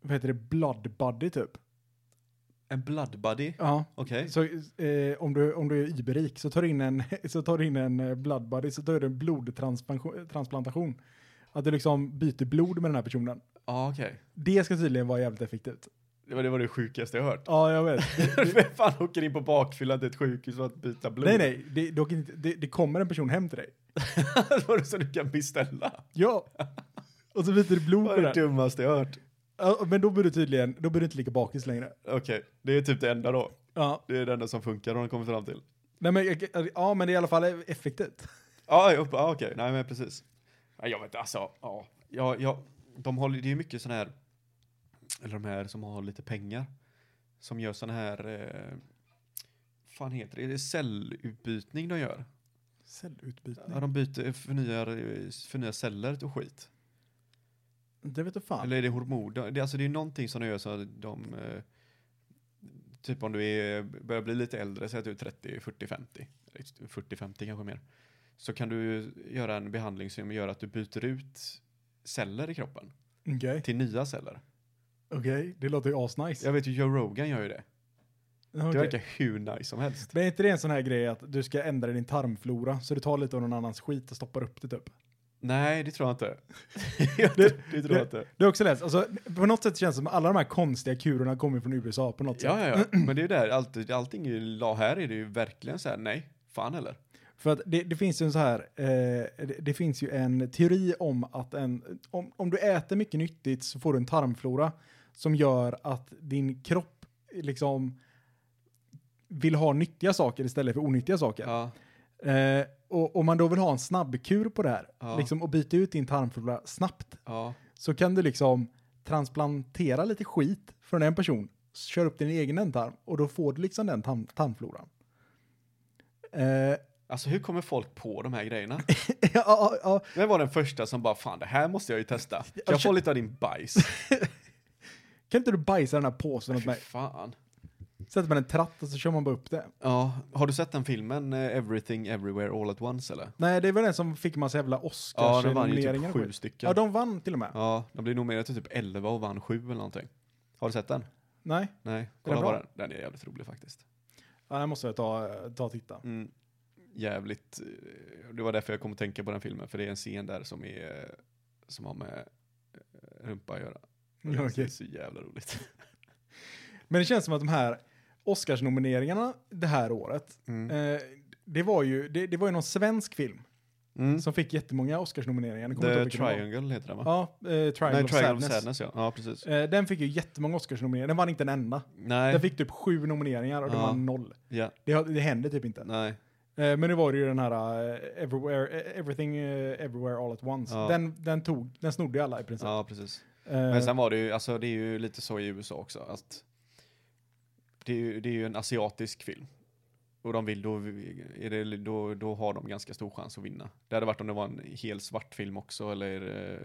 [0.00, 1.58] vad heter det, blood buddy typ.
[2.68, 3.52] en blood buddy.
[3.58, 3.84] Ja.
[3.94, 4.28] Okej.
[4.28, 4.42] Så
[4.84, 7.66] eh, om, du, om du är überrik så tar du in en, så tar du
[7.66, 11.00] in en eh, blood buddy, så tar du en blodtransplantation.
[11.52, 13.40] Att du liksom byter blod med den här personen.
[13.66, 14.20] Ja, okej.
[14.34, 15.88] Det ska tydligen vara jävligt effektivt.
[16.26, 17.44] Det var det, var det sjukaste jag hört.
[17.46, 18.04] Ja, jag vet.
[18.54, 21.28] Vem fan åker in på bakfyllan till ett sjukhus för att byta blod?
[21.28, 23.68] nej, nej, det, dock inte, det, det kommer en person hem till dig.
[24.68, 26.04] var det så du kan beställa?
[26.12, 26.46] Ja.
[27.34, 28.48] Och så byter du blod Det på var det den.
[28.48, 29.18] dummaste jag hört.
[29.56, 31.88] Ja, men då blir du tydligen, då blir du inte lika bakis längre.
[32.08, 33.52] Okej, det är typ det enda då.
[33.74, 35.60] Ja, Det är det enda som funkar har de kommit fram till.
[35.98, 38.28] nej, men, jag- ja, men det är i alla fall effektivt.
[38.66, 40.24] Ja, ja, ja okej, nej men precis.
[40.82, 42.62] Ja, jag vet inte, alltså, ja, ja, ja,
[42.96, 44.12] de har, det är ju mycket sån här,
[45.22, 46.66] eller de här som har lite pengar,
[47.38, 48.76] som gör sån här, eh,
[49.88, 52.24] fan heter det, är det cellutbytning de gör?
[52.84, 53.66] Cellutbytning.
[53.68, 54.86] Ja, de byter, förnyar,
[55.48, 56.68] förnyar celler och skit.
[58.02, 58.64] Det vet du fan.
[58.64, 59.50] Eller är det hormoner?
[59.50, 61.62] Det, alltså det är någonting som de gör så att de, eh,
[63.02, 66.28] typ om du är, börjar bli lite äldre, säg att du är 30, 40, 50,
[66.88, 67.80] 40, 50 kanske mer,
[68.40, 71.62] så kan du göra en behandling som gör att du byter ut
[72.04, 72.92] celler i kroppen
[73.36, 74.40] Okej, till nya celler.
[75.08, 76.46] okej, det låter ju asnice.
[76.46, 77.62] Jag vet ju Joe Rogan gör ju det.
[78.54, 78.72] Okej.
[78.72, 80.14] Det verkar hur nice som helst.
[80.14, 82.94] Men är inte det en sån här grej att du ska ändra din tarmflora så
[82.94, 84.90] du tar lite av någon annans skit och stoppar upp det typ?
[85.40, 86.36] Nej, det tror jag inte.
[87.34, 88.24] Tror- det tror jag inte.
[88.36, 90.44] Det är också läst, alltså på något sätt känns det som att alla de här
[90.44, 92.50] konstiga kurerna kommer från USA på något sätt.
[92.50, 92.98] Ja, ja, ja.
[93.06, 95.88] Men det är ju där, allt, allting är ju, här är det ju verkligen så
[95.88, 96.96] här, nej, fan heller.
[97.40, 98.86] För att det, det finns ju en så här, eh,
[99.46, 103.64] det, det finns ju en teori om att en, om, om du äter mycket nyttigt
[103.64, 104.72] så får du en tarmflora
[105.12, 108.00] som gör att din kropp liksom
[109.28, 111.44] vill ha nyttiga saker istället för onyttiga saker.
[111.46, 111.70] Ja,
[112.22, 115.16] Eh, och om man då vill ha en snabbkur på det här, Ja.
[115.16, 118.68] liksom och byta ut din tarmflora snabbt, ja, så kan du liksom
[119.04, 123.62] transplantera lite skit från en person, kör upp din egen ändtarm och då får du
[123.62, 124.88] liksom den tarm, tarmfloran.
[126.32, 126.74] Eh,
[127.10, 128.80] Alltså hur kommer folk på de här grejerna?
[129.20, 132.04] ja, ja, ja, Vem var den första som bara, fan det här måste jag ju
[132.04, 132.36] testa.
[132.42, 133.74] Kan Jag få lite av din bajs?
[135.28, 136.76] kan inte du bajsa den här påsen åt mig?
[136.76, 137.34] fan.
[138.08, 139.66] Sätter man en tratt och så kör man bara upp det.
[139.82, 143.32] Ja, har du sett den filmen eh, Everything Everywhere All At Once eller?
[143.36, 144.80] Nej, det var den som fick massa jävla
[145.16, 146.34] Ja, den vann ju typ och sju skit.
[146.34, 146.66] stycken.
[146.68, 147.50] Ja, de vann till och med.
[147.54, 150.08] Ja, de blev nominerade till typ 11 och vann 7 eller någonting.
[150.58, 151.04] Har du sett den?
[151.42, 152.50] Nej, Nej, den kolla bra?
[152.50, 152.66] bara den.
[152.74, 153.80] Den är jävligt rolig faktiskt.
[154.48, 155.96] ja, den måste jag ta, ta och titta.
[156.04, 156.30] Mm.
[156.94, 159.88] Jävligt, eh, det var därför jag kom att tänka på den filmen, för det är
[159.88, 161.14] en scen där som är,
[161.68, 162.24] som har med
[162.74, 163.78] eh, rumpa att göra.
[164.24, 165.60] Och Det Ja, är så jävla roligt.
[166.88, 167.78] Men det känns som att de här
[168.24, 170.94] Oscars-nomineringarna det här året, Mm.
[170.94, 171.00] eh,
[171.44, 173.42] det, var ju, det, det var ju någon svensk film
[173.98, 174.20] Mm.
[174.20, 175.74] som fick jättemånga Oscars-nomineringar.
[175.74, 176.10] The det.
[176.10, 177.02] Triangle heter den va?
[177.06, 178.52] Ja, eh, Triangle, Nej, of Triangle of Sadness.
[178.52, 178.92] Sadness ja.
[178.94, 179.46] Ja, precis.
[179.46, 181.06] Eh, den fick ju jättemånga Oscars-nomineringar.
[181.08, 181.82] Den vann inte en enda.
[181.96, 183.86] Nej, Den fick typ sju nomineringar och det Ja.
[183.86, 184.34] var noll.
[184.48, 185.84] ja, Det, det hände typ inte.
[185.84, 186.14] nej.
[186.60, 190.42] Eh, men nu var det ju den här eh, everywhere, eh, Everything Everywhere All At
[190.44, 190.74] Once.
[190.74, 190.88] Ja.
[190.88, 192.66] Den, den tog, den snodde alla i princip.
[192.66, 193.24] Ja, precis.
[193.44, 195.98] Eh, Men sen var det ju, alltså det är ju lite så i USA också,
[195.98, 196.44] att
[197.84, 199.46] det är ju, det är ju en asiatisk film.
[200.22, 203.70] Och de vill, då, är det, då, då har de ganska stor chans att vinna.
[203.88, 206.60] Det hade varit om det var en hel svart film också, eller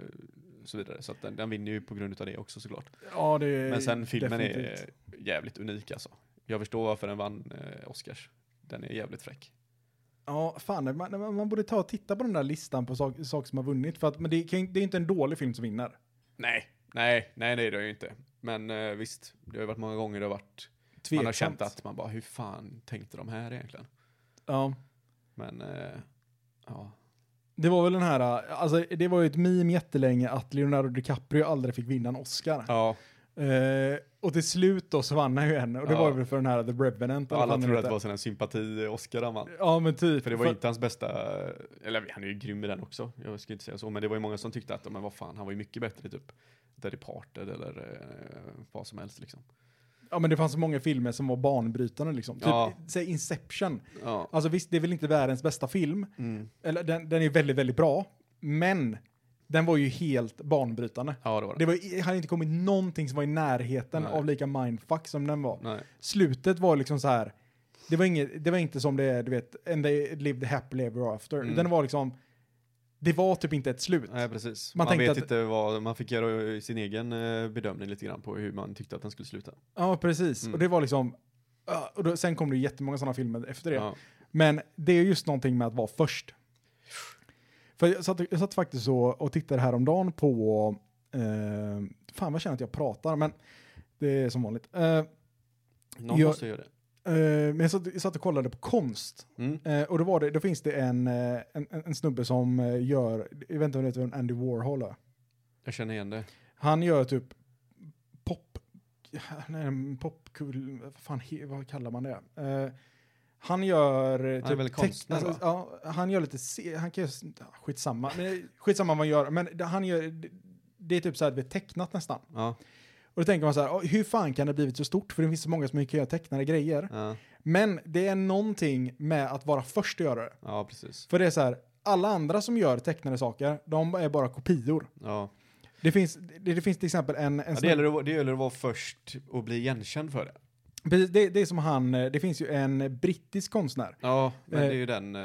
[0.63, 1.01] så vidare.
[1.01, 2.85] Så att den, den vinner ju på grund av det också såklart.
[3.11, 4.79] ja, det är Men sen filmen definitivt.
[4.79, 6.09] är jävligt unik alltså.
[6.45, 7.53] Jag förstår varför den vann
[7.85, 8.29] Oscars.
[8.61, 9.51] Den är jävligt fräck.
[10.25, 13.47] Ja, fan, man, man borde ta och titta på den där listan på saker sak
[13.47, 13.97] som har vunnit.
[13.97, 15.97] För att, men det, kan, det är inte en dålig film som vinner.
[16.37, 18.13] Nej, nej, nej det är det ju inte.
[18.41, 20.69] Men eh, visst, det har ju varit många gånger det har varit,
[21.11, 23.87] man har känt att man bara, hur fan tänkte de här egentligen?
[24.45, 24.73] Ja.
[25.35, 25.99] Men, eh,
[26.67, 26.91] ja.
[27.55, 28.19] Det var väl den här,
[28.51, 32.65] alltså det var ju ett meme jättelänge att Leonardo DiCaprio aldrig fick vinna en Oscar.
[32.67, 32.95] Ja,
[33.35, 35.99] Eh, och till slut då så vann han ju en och det Ja.
[35.99, 37.31] var väl för den här The Revenant.
[37.31, 39.47] alla den trodde att det var sån sympati-Oscar han vann.
[39.59, 40.23] Ja men typ.
[40.23, 41.07] För det var inte hans bästa,
[41.83, 44.07] eller han är ju grym i den också, jag ska inte säga så, men det
[44.07, 46.11] var ju många som tyckte att, men vad fan, han var ju mycket bättre i
[46.11, 46.31] typ
[46.81, 49.39] The Departed eller eh, vad som helst liksom.
[50.11, 52.35] ja men det fanns så många filmer som var banbrytande liksom.
[52.39, 52.73] Typ, Ja.
[52.87, 53.81] säg Inception.
[54.03, 54.29] Ja.
[54.31, 56.05] Alltså visst, det är väl inte världens bästa film.
[56.17, 56.49] Mm.
[56.63, 58.05] Eller den, den är väldigt, väldigt bra.
[58.39, 58.97] Men
[59.47, 61.15] den var ju helt banbrytande.
[61.23, 61.59] Ja, det var det.
[61.59, 64.11] Det var, hade inte kommit någonting som var i närheten Nej.
[64.11, 65.59] av lika mindfuck som den var.
[65.63, 65.79] Nej.
[65.99, 67.33] Slutet var liksom så här.
[67.89, 70.83] Det var, inget, det var inte som det är, du vet, and they lived happily
[70.83, 71.37] ever after.
[71.39, 71.55] Mm.
[71.55, 72.13] Den var liksom,
[72.99, 74.09] det var typ inte ett slut.
[74.13, 74.75] Nej, precis.
[74.75, 78.05] Man Man, tänkte vet att- inte vad, man fick göra sin egen eh, bedömning lite
[78.05, 79.51] grann på hur man tyckte att den skulle sluta.
[79.75, 80.43] Ja, precis.
[80.43, 80.53] Mm.
[80.53, 81.15] Och det var liksom,
[81.95, 83.77] och då, sen kom det jättemånga sådana filmer efter det.
[83.77, 83.95] Ja.
[84.31, 86.33] Men det är just någonting med att vara först.
[87.77, 90.75] För jag satt, jag satt faktiskt och, och tittade häromdagen på,
[91.13, 91.21] eh,
[92.13, 93.31] fan vad känner jag att jag pratar, men
[93.99, 94.69] det är som vanligt.
[94.73, 95.03] Eh,
[95.97, 97.11] Någon Jag- måste göra det.
[97.11, 99.27] eh, men jag satt, jag satt och kollade på konst.
[99.37, 99.59] Mm.
[99.63, 102.59] Eh, och då, var det, då finns det en, eh, en, en, en snubbe som
[102.59, 104.95] eh, gör, jag vet inte om det heter Andy Warhol är.
[105.63, 106.23] Jag känner igen det.
[106.55, 107.23] Han gör typ
[108.23, 108.59] pop,
[109.47, 112.19] nej, popkul, vad fan, vad kallar man det?
[113.45, 117.01] Han gör eh, Han är väl konstnär, alltså, ja, han gör lite, se, han kan
[117.03, 120.29] göra, skitsamma, men, skitsamma vad han gör, men han gör, det,
[120.77, 122.19] det är typ så här, det är tecknat nästan.
[122.33, 122.55] Ja.
[123.15, 125.13] Och då tänker man så här, "Åh, hur fan kan det blivit så stort?
[125.13, 126.89] För det finns så många som kan göra tecknade grejer.
[126.91, 127.15] Ja.
[127.39, 130.33] Men det är någonting med att vara först att göra det.
[130.41, 131.05] ja, precis.
[131.07, 134.87] För det är så här, alla andra som gör tecknade saker, de är bara kopior.
[135.03, 135.29] Ja.
[135.81, 137.39] Det finns, det, det finns till exempel en...
[137.39, 140.33] en Ja, det, gäller att, det gäller att vara först och bli igenkänd för det.
[140.89, 143.95] Precis, det, det är som han, eh, det finns ju en brittisk konstnär.
[144.01, 145.15] Ja, men Eh, det är ju den...
[145.15, 145.21] Eh,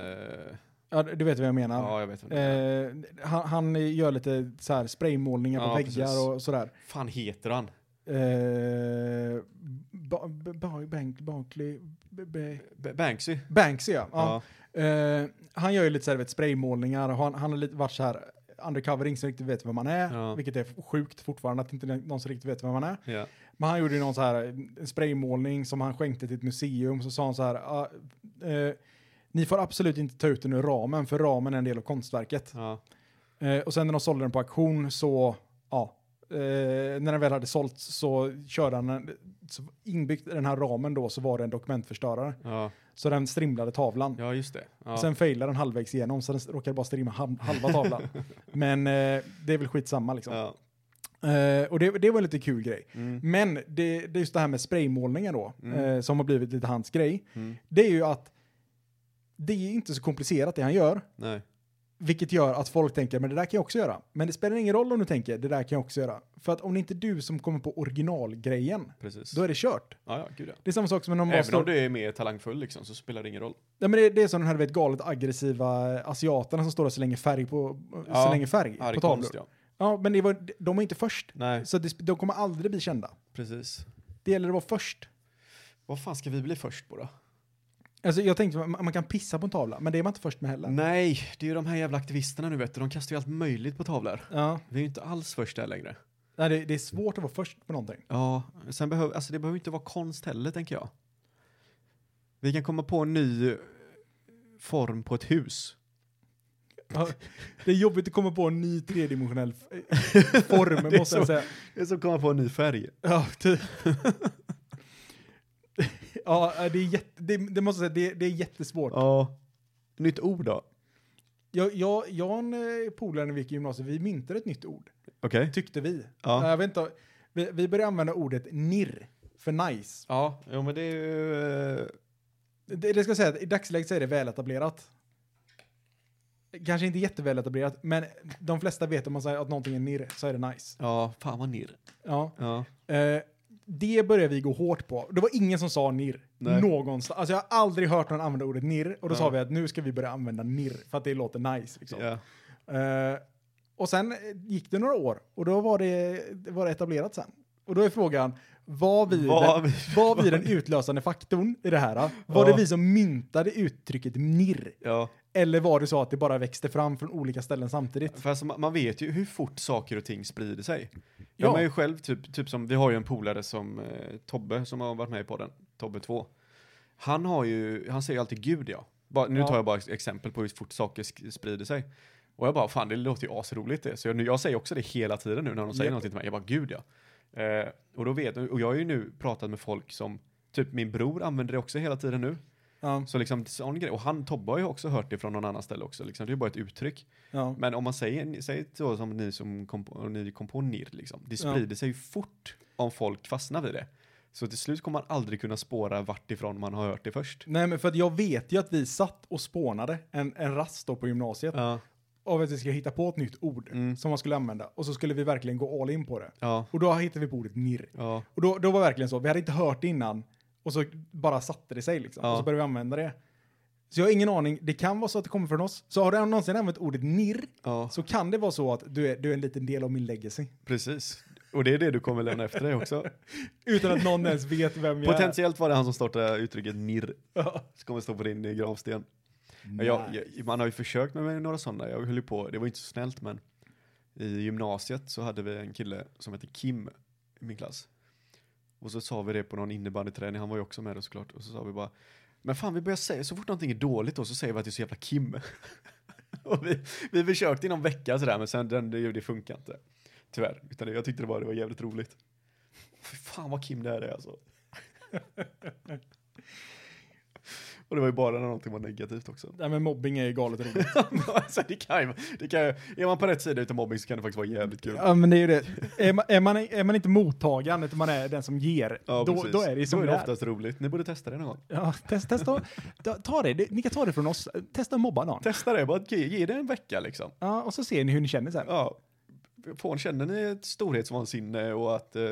[0.92, 1.82] Ja, du vet vad jag menar.
[1.82, 2.84] ja, jag vet vad det är.
[2.86, 2.92] Eh,
[3.22, 6.18] han, han gör lite så här spraymålningar på Ja, väggar precis.
[6.18, 6.70] och sådär.
[6.86, 7.70] fan heter han?
[8.06, 9.42] Eh,
[9.90, 13.38] ba, ba, ba, Bank, Barkley, B- B- B- Banksy?
[13.48, 14.06] Banksy ja.
[14.12, 14.42] ja.
[14.72, 14.80] Ja.
[14.80, 17.92] Eh, han gör ju lite så här, vet, spraymålningar och han, han har lite varit
[17.92, 18.24] så här
[18.66, 20.14] undercover, ingen som riktigt vet vem man är.
[20.14, 20.34] Ja.
[20.34, 22.96] Vilket är sjukt fortfarande att inte någon som riktigt vet vem man är.
[23.04, 23.26] Ja.
[23.61, 24.34] Men han gjorde ju någon så här
[24.80, 27.02] en spraymålning som han skänkte till ett museum.
[27.02, 27.88] Så sa han så här, "Ah,
[28.46, 28.74] eh,
[29.32, 31.82] ni får absolut inte ta ut den ur ramen, för ramen är en del av
[31.82, 32.52] konstverket.
[32.54, 32.78] Ja.
[33.38, 35.36] Eh, och sen när de sålde den på auktion så,
[35.70, 35.94] ja,
[36.30, 36.36] eh,
[37.00, 39.11] när den väl hade sålts så körde han
[39.48, 42.34] så inbyggt i den här ramen då så var det en dokumentförstörare.
[42.44, 42.70] Ja.
[42.94, 44.16] Så den strimlade tavlan.
[44.18, 44.64] ja, just det.
[44.84, 44.96] Ja.
[44.98, 48.02] Sen failade den halvvägs igenom så den råkade bara strimma halv- halva tavlan.
[48.52, 48.92] Men eh,
[49.46, 50.34] det är väl skitsamma liksom.
[50.34, 50.54] ja.
[51.23, 52.87] Eh, och det, det var en lite kul grej.
[52.93, 53.21] Mm.
[53.23, 55.79] Men det, det är just det här med spraymålningar då, Mm.
[55.85, 57.25] eh, som har blivit lite hans grej.
[57.33, 57.57] Mm.
[57.68, 58.33] Det är ju att
[59.37, 61.41] det är inte så komplicerat det han gör, Nej.
[61.99, 64.01] vilket gör att folk tänker men det där kan jag också göra.
[64.12, 66.21] Men det spelar ingen roll om du tänker det där kan jag också göra.
[66.41, 69.31] För att om det inte är du som kommer på originalgrejen, Precis.
[69.31, 69.97] då är det kört.
[70.07, 70.53] Ja, ja, gud ja.
[70.62, 72.85] Det är samma sak som när de bara Även om du är mer talangfull liksom,
[72.85, 73.55] så spelar det ingen roll.
[73.79, 76.93] Ja, men det, det är som den här vet, galet aggressiva asiaterna som står och
[76.93, 79.31] slänger färg på, Ja, slänger färg på tavlor.
[79.35, 79.47] ja.
[79.81, 81.31] Ja, men det var, de är inte först.
[81.35, 83.11] Nej, Så det, de kommer aldrig bli kända.
[83.33, 83.87] precis.
[84.22, 85.09] Det gäller att vara först.
[85.87, 87.09] Vad fan ska vi bli först på då?
[88.03, 90.20] Alltså jag tänkte man, man kan pissa på en tavla, men det är man inte
[90.20, 90.68] först med heller.
[90.68, 92.81] Nej, det är ju de här jävla aktivisterna nu vet du.
[92.81, 94.20] De kastar ju allt möjligt på tavlor.
[94.33, 95.97] Ja, Vi är ju inte alls först där längre.
[96.37, 98.05] Nej, det, det är svårt att vara först på någonting.
[98.09, 100.89] Ja, sen behöver, alltså det behöver inte vara konst heller tänker jag.
[102.41, 103.57] Vi kan komma på en ny eh,
[104.61, 105.76] form på ett hus.
[106.95, 107.09] Ja,
[107.64, 109.53] det är jobbigt att komma på en ny tredimensionell
[110.49, 111.43] form, måste jag så- säga.
[111.74, 112.86] Det är som att komma på en ny färg.
[113.01, 113.61] Ja, typ.
[116.24, 118.93] ja det, är jätte, det, det måste jag säga, det, det är jättesvårt.
[118.95, 119.38] Ja.
[119.99, 120.62] Nytt ord då?
[121.53, 124.47] Jag, jag, jag och en eh, polare när vi gick i gymnasiet, vi myntade ett
[124.47, 125.53] nytt ord, Okej.
[125.53, 126.03] tyckte vi.
[126.22, 126.51] Ja.
[126.51, 126.88] Jag vet inte,
[127.32, 129.07] vi, vi började använda ordet nirr
[129.38, 130.07] för nice.
[130.09, 131.34] Ja, jo men det är ju...
[131.78, 131.86] eh,
[132.66, 134.91] Det, det ska jag säga, i dagsläget så är det väletablerat.
[136.66, 138.05] Kanske inte jätteväletablerat, men
[138.40, 140.76] de flesta vet om man säger att någonting är nirr så är det nice.
[140.80, 141.76] Ja, fan vad nirr.
[142.05, 142.30] Ja.
[142.38, 142.64] Ja.
[142.94, 143.22] Eh,
[143.64, 145.09] det börjar vi gå hårt på.
[145.12, 146.26] Det var ingen som sa nirr.
[146.38, 147.18] Någonstans.
[147.18, 148.98] Alltså jag har aldrig hört någon använda ordet nirr.
[149.03, 149.18] Och då Ja.
[149.18, 151.80] sa vi att nu ska vi börja använda nirr för att det låter nice.
[151.80, 151.98] Liksom.
[152.01, 152.12] Ja.
[152.78, 153.18] Eh,
[153.76, 157.30] och sen gick det några år och då var det, det var det etablerat sen.
[157.66, 158.32] Och då är frågan,
[158.79, 161.95] var vi, Var den, vi- var vi den utlösande faktorn i det här?
[161.95, 162.45] Var Ja.
[162.45, 164.73] det vi som myntade uttrycket nirr?
[164.81, 165.09] ja.
[165.33, 168.21] Eller var det så att det bara växte fram från olika ställen samtidigt?
[168.21, 170.91] För alltså, man vet ju hur fort saker och ting sprider sig.
[171.16, 171.25] Ja.
[171.37, 173.85] Jag är ju själv typ, typ som, vi har ju en polare som eh,
[174.27, 176.27] Tobbe som har varit med på den, Tobbe 2.
[176.97, 178.87] Han har ju, han säger ju alltid gud ja.
[179.09, 179.47] Bara, nu Ja.
[179.47, 181.85] tar jag bara ex- exempel på hur fort saker sprider sig.
[182.37, 183.97] Och jag bara, fan det låter ju asroligt det.
[183.97, 185.91] Så jag, jag säger också det hela tiden nu när de säger Japp.
[185.91, 186.25] någonting till mig.
[186.27, 186.85] Jag bara, gud ja.
[187.33, 190.18] Eh, och då vet, och jag har ju nu pratat med folk som,
[190.53, 192.37] typ min bror använder det också hela tiden nu.
[192.81, 193.91] Ja, Så liksom sån grej.
[193.91, 196.05] Och han, Tobbe har ju också hört det från någon annan ställe också.
[196.05, 196.26] Liksom.
[196.26, 197.07] Det är ju bara ett uttryck.
[197.31, 197.55] ja.
[197.59, 200.89] Men om man säger, säger så som ni som kom på, ni kom på NIR,
[200.91, 201.53] liksom, det Ja.
[201.53, 203.87] sprider sig ju fort om folk fastnar vid det.
[204.33, 207.45] Så till slut kommer man aldrig kunna spåra vart ifrån man har hört det först.
[207.47, 210.87] Nej, men för att jag vet ju att vi satt och spånade en, en rast
[210.87, 211.78] då på gymnasiet Ja,
[212.25, 213.97] av att vi skulle hitta på ett nytt ord Mm.
[213.97, 216.31] som man skulle använda och så skulle vi verkligen gå all in på det.
[216.41, 217.89] ja, Och då hittade vi på ordet nirr.
[217.97, 220.25] ja, Och då, då var det verkligen så, vi hade inte hört det innan
[220.62, 222.21] och så bara satte det sig liksom.
[222.25, 222.33] Ja.
[222.33, 223.12] Och så började vi använda det.
[223.89, 225.85] Så jag har ingen aning, det kan vara så att det kommer från oss.
[225.89, 229.09] Så har du någonsin använt ordet nirr ja, så kan det vara så att du
[229.09, 230.47] är, du är en liten del av min legacy.
[230.64, 231.25] precis.
[231.53, 233.05] Och det är det du kommer lämna efter dig också.
[233.66, 237.14] Utan att någon ens vet vem jag Potentiellt var det han som startade uttrycket nirr.
[237.35, 237.43] är.
[237.43, 239.05] som kommer stå på din gravsten.
[239.64, 242.58] Ja, Jag, jag, man har ju försökt med några sådana, jag höll ju på, det
[242.58, 243.40] var inte så snällt men
[244.14, 246.88] i gymnasiet så hade vi en kille som hette Kim
[247.40, 247.88] i min klass.
[248.78, 251.32] Och så sa vi det på någon innebandyträning, han var ju också med då såklart,
[251.32, 251.90] och så sa vi bara
[252.42, 254.64] men fan vi börjar säga, så fort någonting är dåligt då så säger vi att
[254.64, 255.40] det är så jävla Kim.
[256.42, 256.80] och vi,
[257.12, 259.78] vi försökte i någon vecka sådär men sen den, det, det funkar inte.
[260.30, 262.16] Tyvärr, utan det, jag tyckte det var, det var jävligt roligt.
[263.00, 264.36] Fy fan vad Kim det här är alltså.
[267.91, 269.49] och det var ju bara när någonting var negativt också.
[269.59, 270.86] Nej men mobbing är ju galet roligt.
[271.34, 274.09] alltså, det kan ju, det kan ju, är man på rätt sida utav mobbing så
[274.09, 274.95] kan det faktiskt vara jävligt kul.
[274.97, 275.64] ja men det är ju det.
[275.99, 279.24] Är man, är man, är man inte mottagaren utan man är den som ger, Ja,
[279.26, 280.20] då, då är det ju som Då är det det är.
[280.20, 280.80] oftast roligt.
[280.80, 281.59] Ni borde testa det någon gång.
[281.68, 282.62] Ja, testa, testa
[283.24, 283.70] ta, det.
[283.70, 284.49] ni kan ta det från oss.
[284.72, 285.43] Testa att mobba någon.
[285.43, 287.30] Testa det, bara ge, ge det en vecka liksom.
[287.38, 288.64] Ja, och så ser ni hur ni känner sen.
[288.68, 288.99] Ja.
[289.78, 292.22] Får, känner ni ett storhetsvansinne och att eh,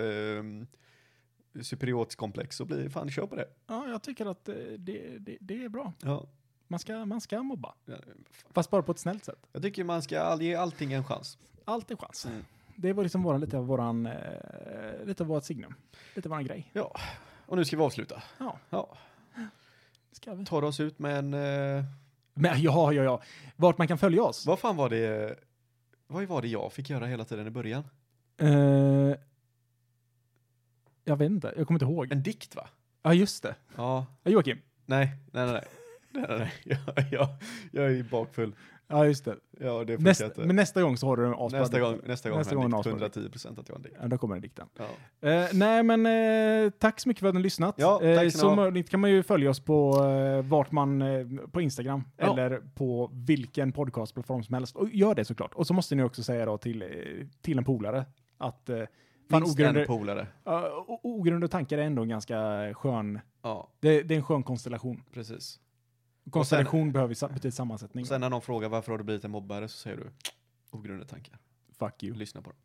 [1.64, 3.48] superiorskomplex så blir fan, kör på det.
[3.66, 4.76] Ja, jag tycker att det,
[5.18, 5.92] det, det är bra.
[6.02, 6.26] Ja.
[6.68, 7.74] Man ska, man ska mobba.
[7.84, 7.94] Ja,
[8.50, 9.46] Fast bara på ett snällt sätt.
[9.52, 11.38] Jag tycker man ska all, ge allting en chans.
[11.64, 12.26] Allt är chans.
[12.26, 12.44] Mm.
[12.76, 14.12] Det var liksom våran, lite av våran, eh,
[15.04, 15.74] lite av vårt signum.
[16.14, 16.72] Lite av våran grej.
[17.46, 18.22] Och nu ska vi avsluta.
[18.38, 18.96] Ja, Ja.
[20.12, 20.44] ska vi.
[20.44, 21.34] Tar oss ut med en...
[21.34, 21.84] Eh,
[22.34, 23.22] Men ja, ja, ja.
[23.56, 24.46] Vart man kan följa oss?
[24.46, 25.38] vad fan var det...
[26.06, 27.84] Vad var det jag fick göra hela tiden i början?
[28.36, 29.18] Eh,
[31.08, 32.12] jag vet inte, jag kommer inte ihåg.
[32.12, 32.68] En dikt va?
[33.02, 33.54] Ja, just det.
[33.76, 34.06] Ja.
[34.22, 34.58] Ja, Joakim.
[34.86, 35.52] Nej, nej, nej.
[35.52, 35.64] nej.
[36.28, 36.52] Nej, nej.
[36.64, 37.28] Jag, jag,
[37.72, 38.54] jag är bakfull.
[38.90, 39.36] Ja, just det.
[39.60, 40.32] Ja, det inte.
[40.36, 41.86] men nästa gång så har du en asbra nästa dikt.
[41.88, 42.86] gång, nästa gång Nästa gång en en dikt.
[42.86, 43.96] asbra 110 procent att jag har en dikt.
[44.02, 44.66] Ja, då kommer den dikten.
[44.78, 45.28] Ja.
[45.28, 46.06] Eh, nej, men
[46.66, 47.74] eh, tack så mycket för att ni har lyssnat.
[47.78, 51.26] Ja, tack eh, som möjligt kan man ju följa oss på eh, vart man, eh,
[51.52, 52.32] på Instagram Ja.
[52.32, 54.76] eller på vilken podcastplattform som helst.
[54.76, 55.54] Och gör det såklart.
[55.54, 56.88] Och så måste ni också säga då till, eh,
[57.42, 58.04] till en polare
[58.38, 58.82] att eh,
[59.30, 60.26] fan, Minst en ogrundade, polare.
[60.48, 62.34] uh, ogrundade tankar är ändå en ganska
[62.74, 65.02] skön, Ja, det, det är en skön konstellation.
[65.12, 65.60] precis.
[66.30, 68.06] Konstellation behöver sa- betyder sammansättning.
[68.06, 70.10] Sen när någon frågar varför har du blivit en mobbare så säger du
[70.70, 71.38] ogrundade tankar.
[71.78, 72.16] Fuck you.
[72.16, 72.58] Lyssna på dem.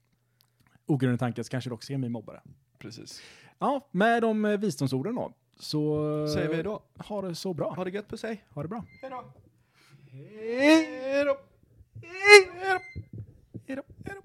[0.86, 2.41] Ogrundade tankar så kanske du också ser mig mobbare.
[2.78, 3.22] Precis.
[3.59, 5.34] Ja, med de eh, visdomsorden då.
[5.59, 6.84] Så Säger vi då.
[6.97, 7.74] ha det så bra.
[7.74, 8.43] Ha det gött på sig.
[8.49, 8.86] Ha det bra.
[9.01, 9.24] Hej då.
[10.11, 11.38] Hej då!
[14.05, 14.18] Hej!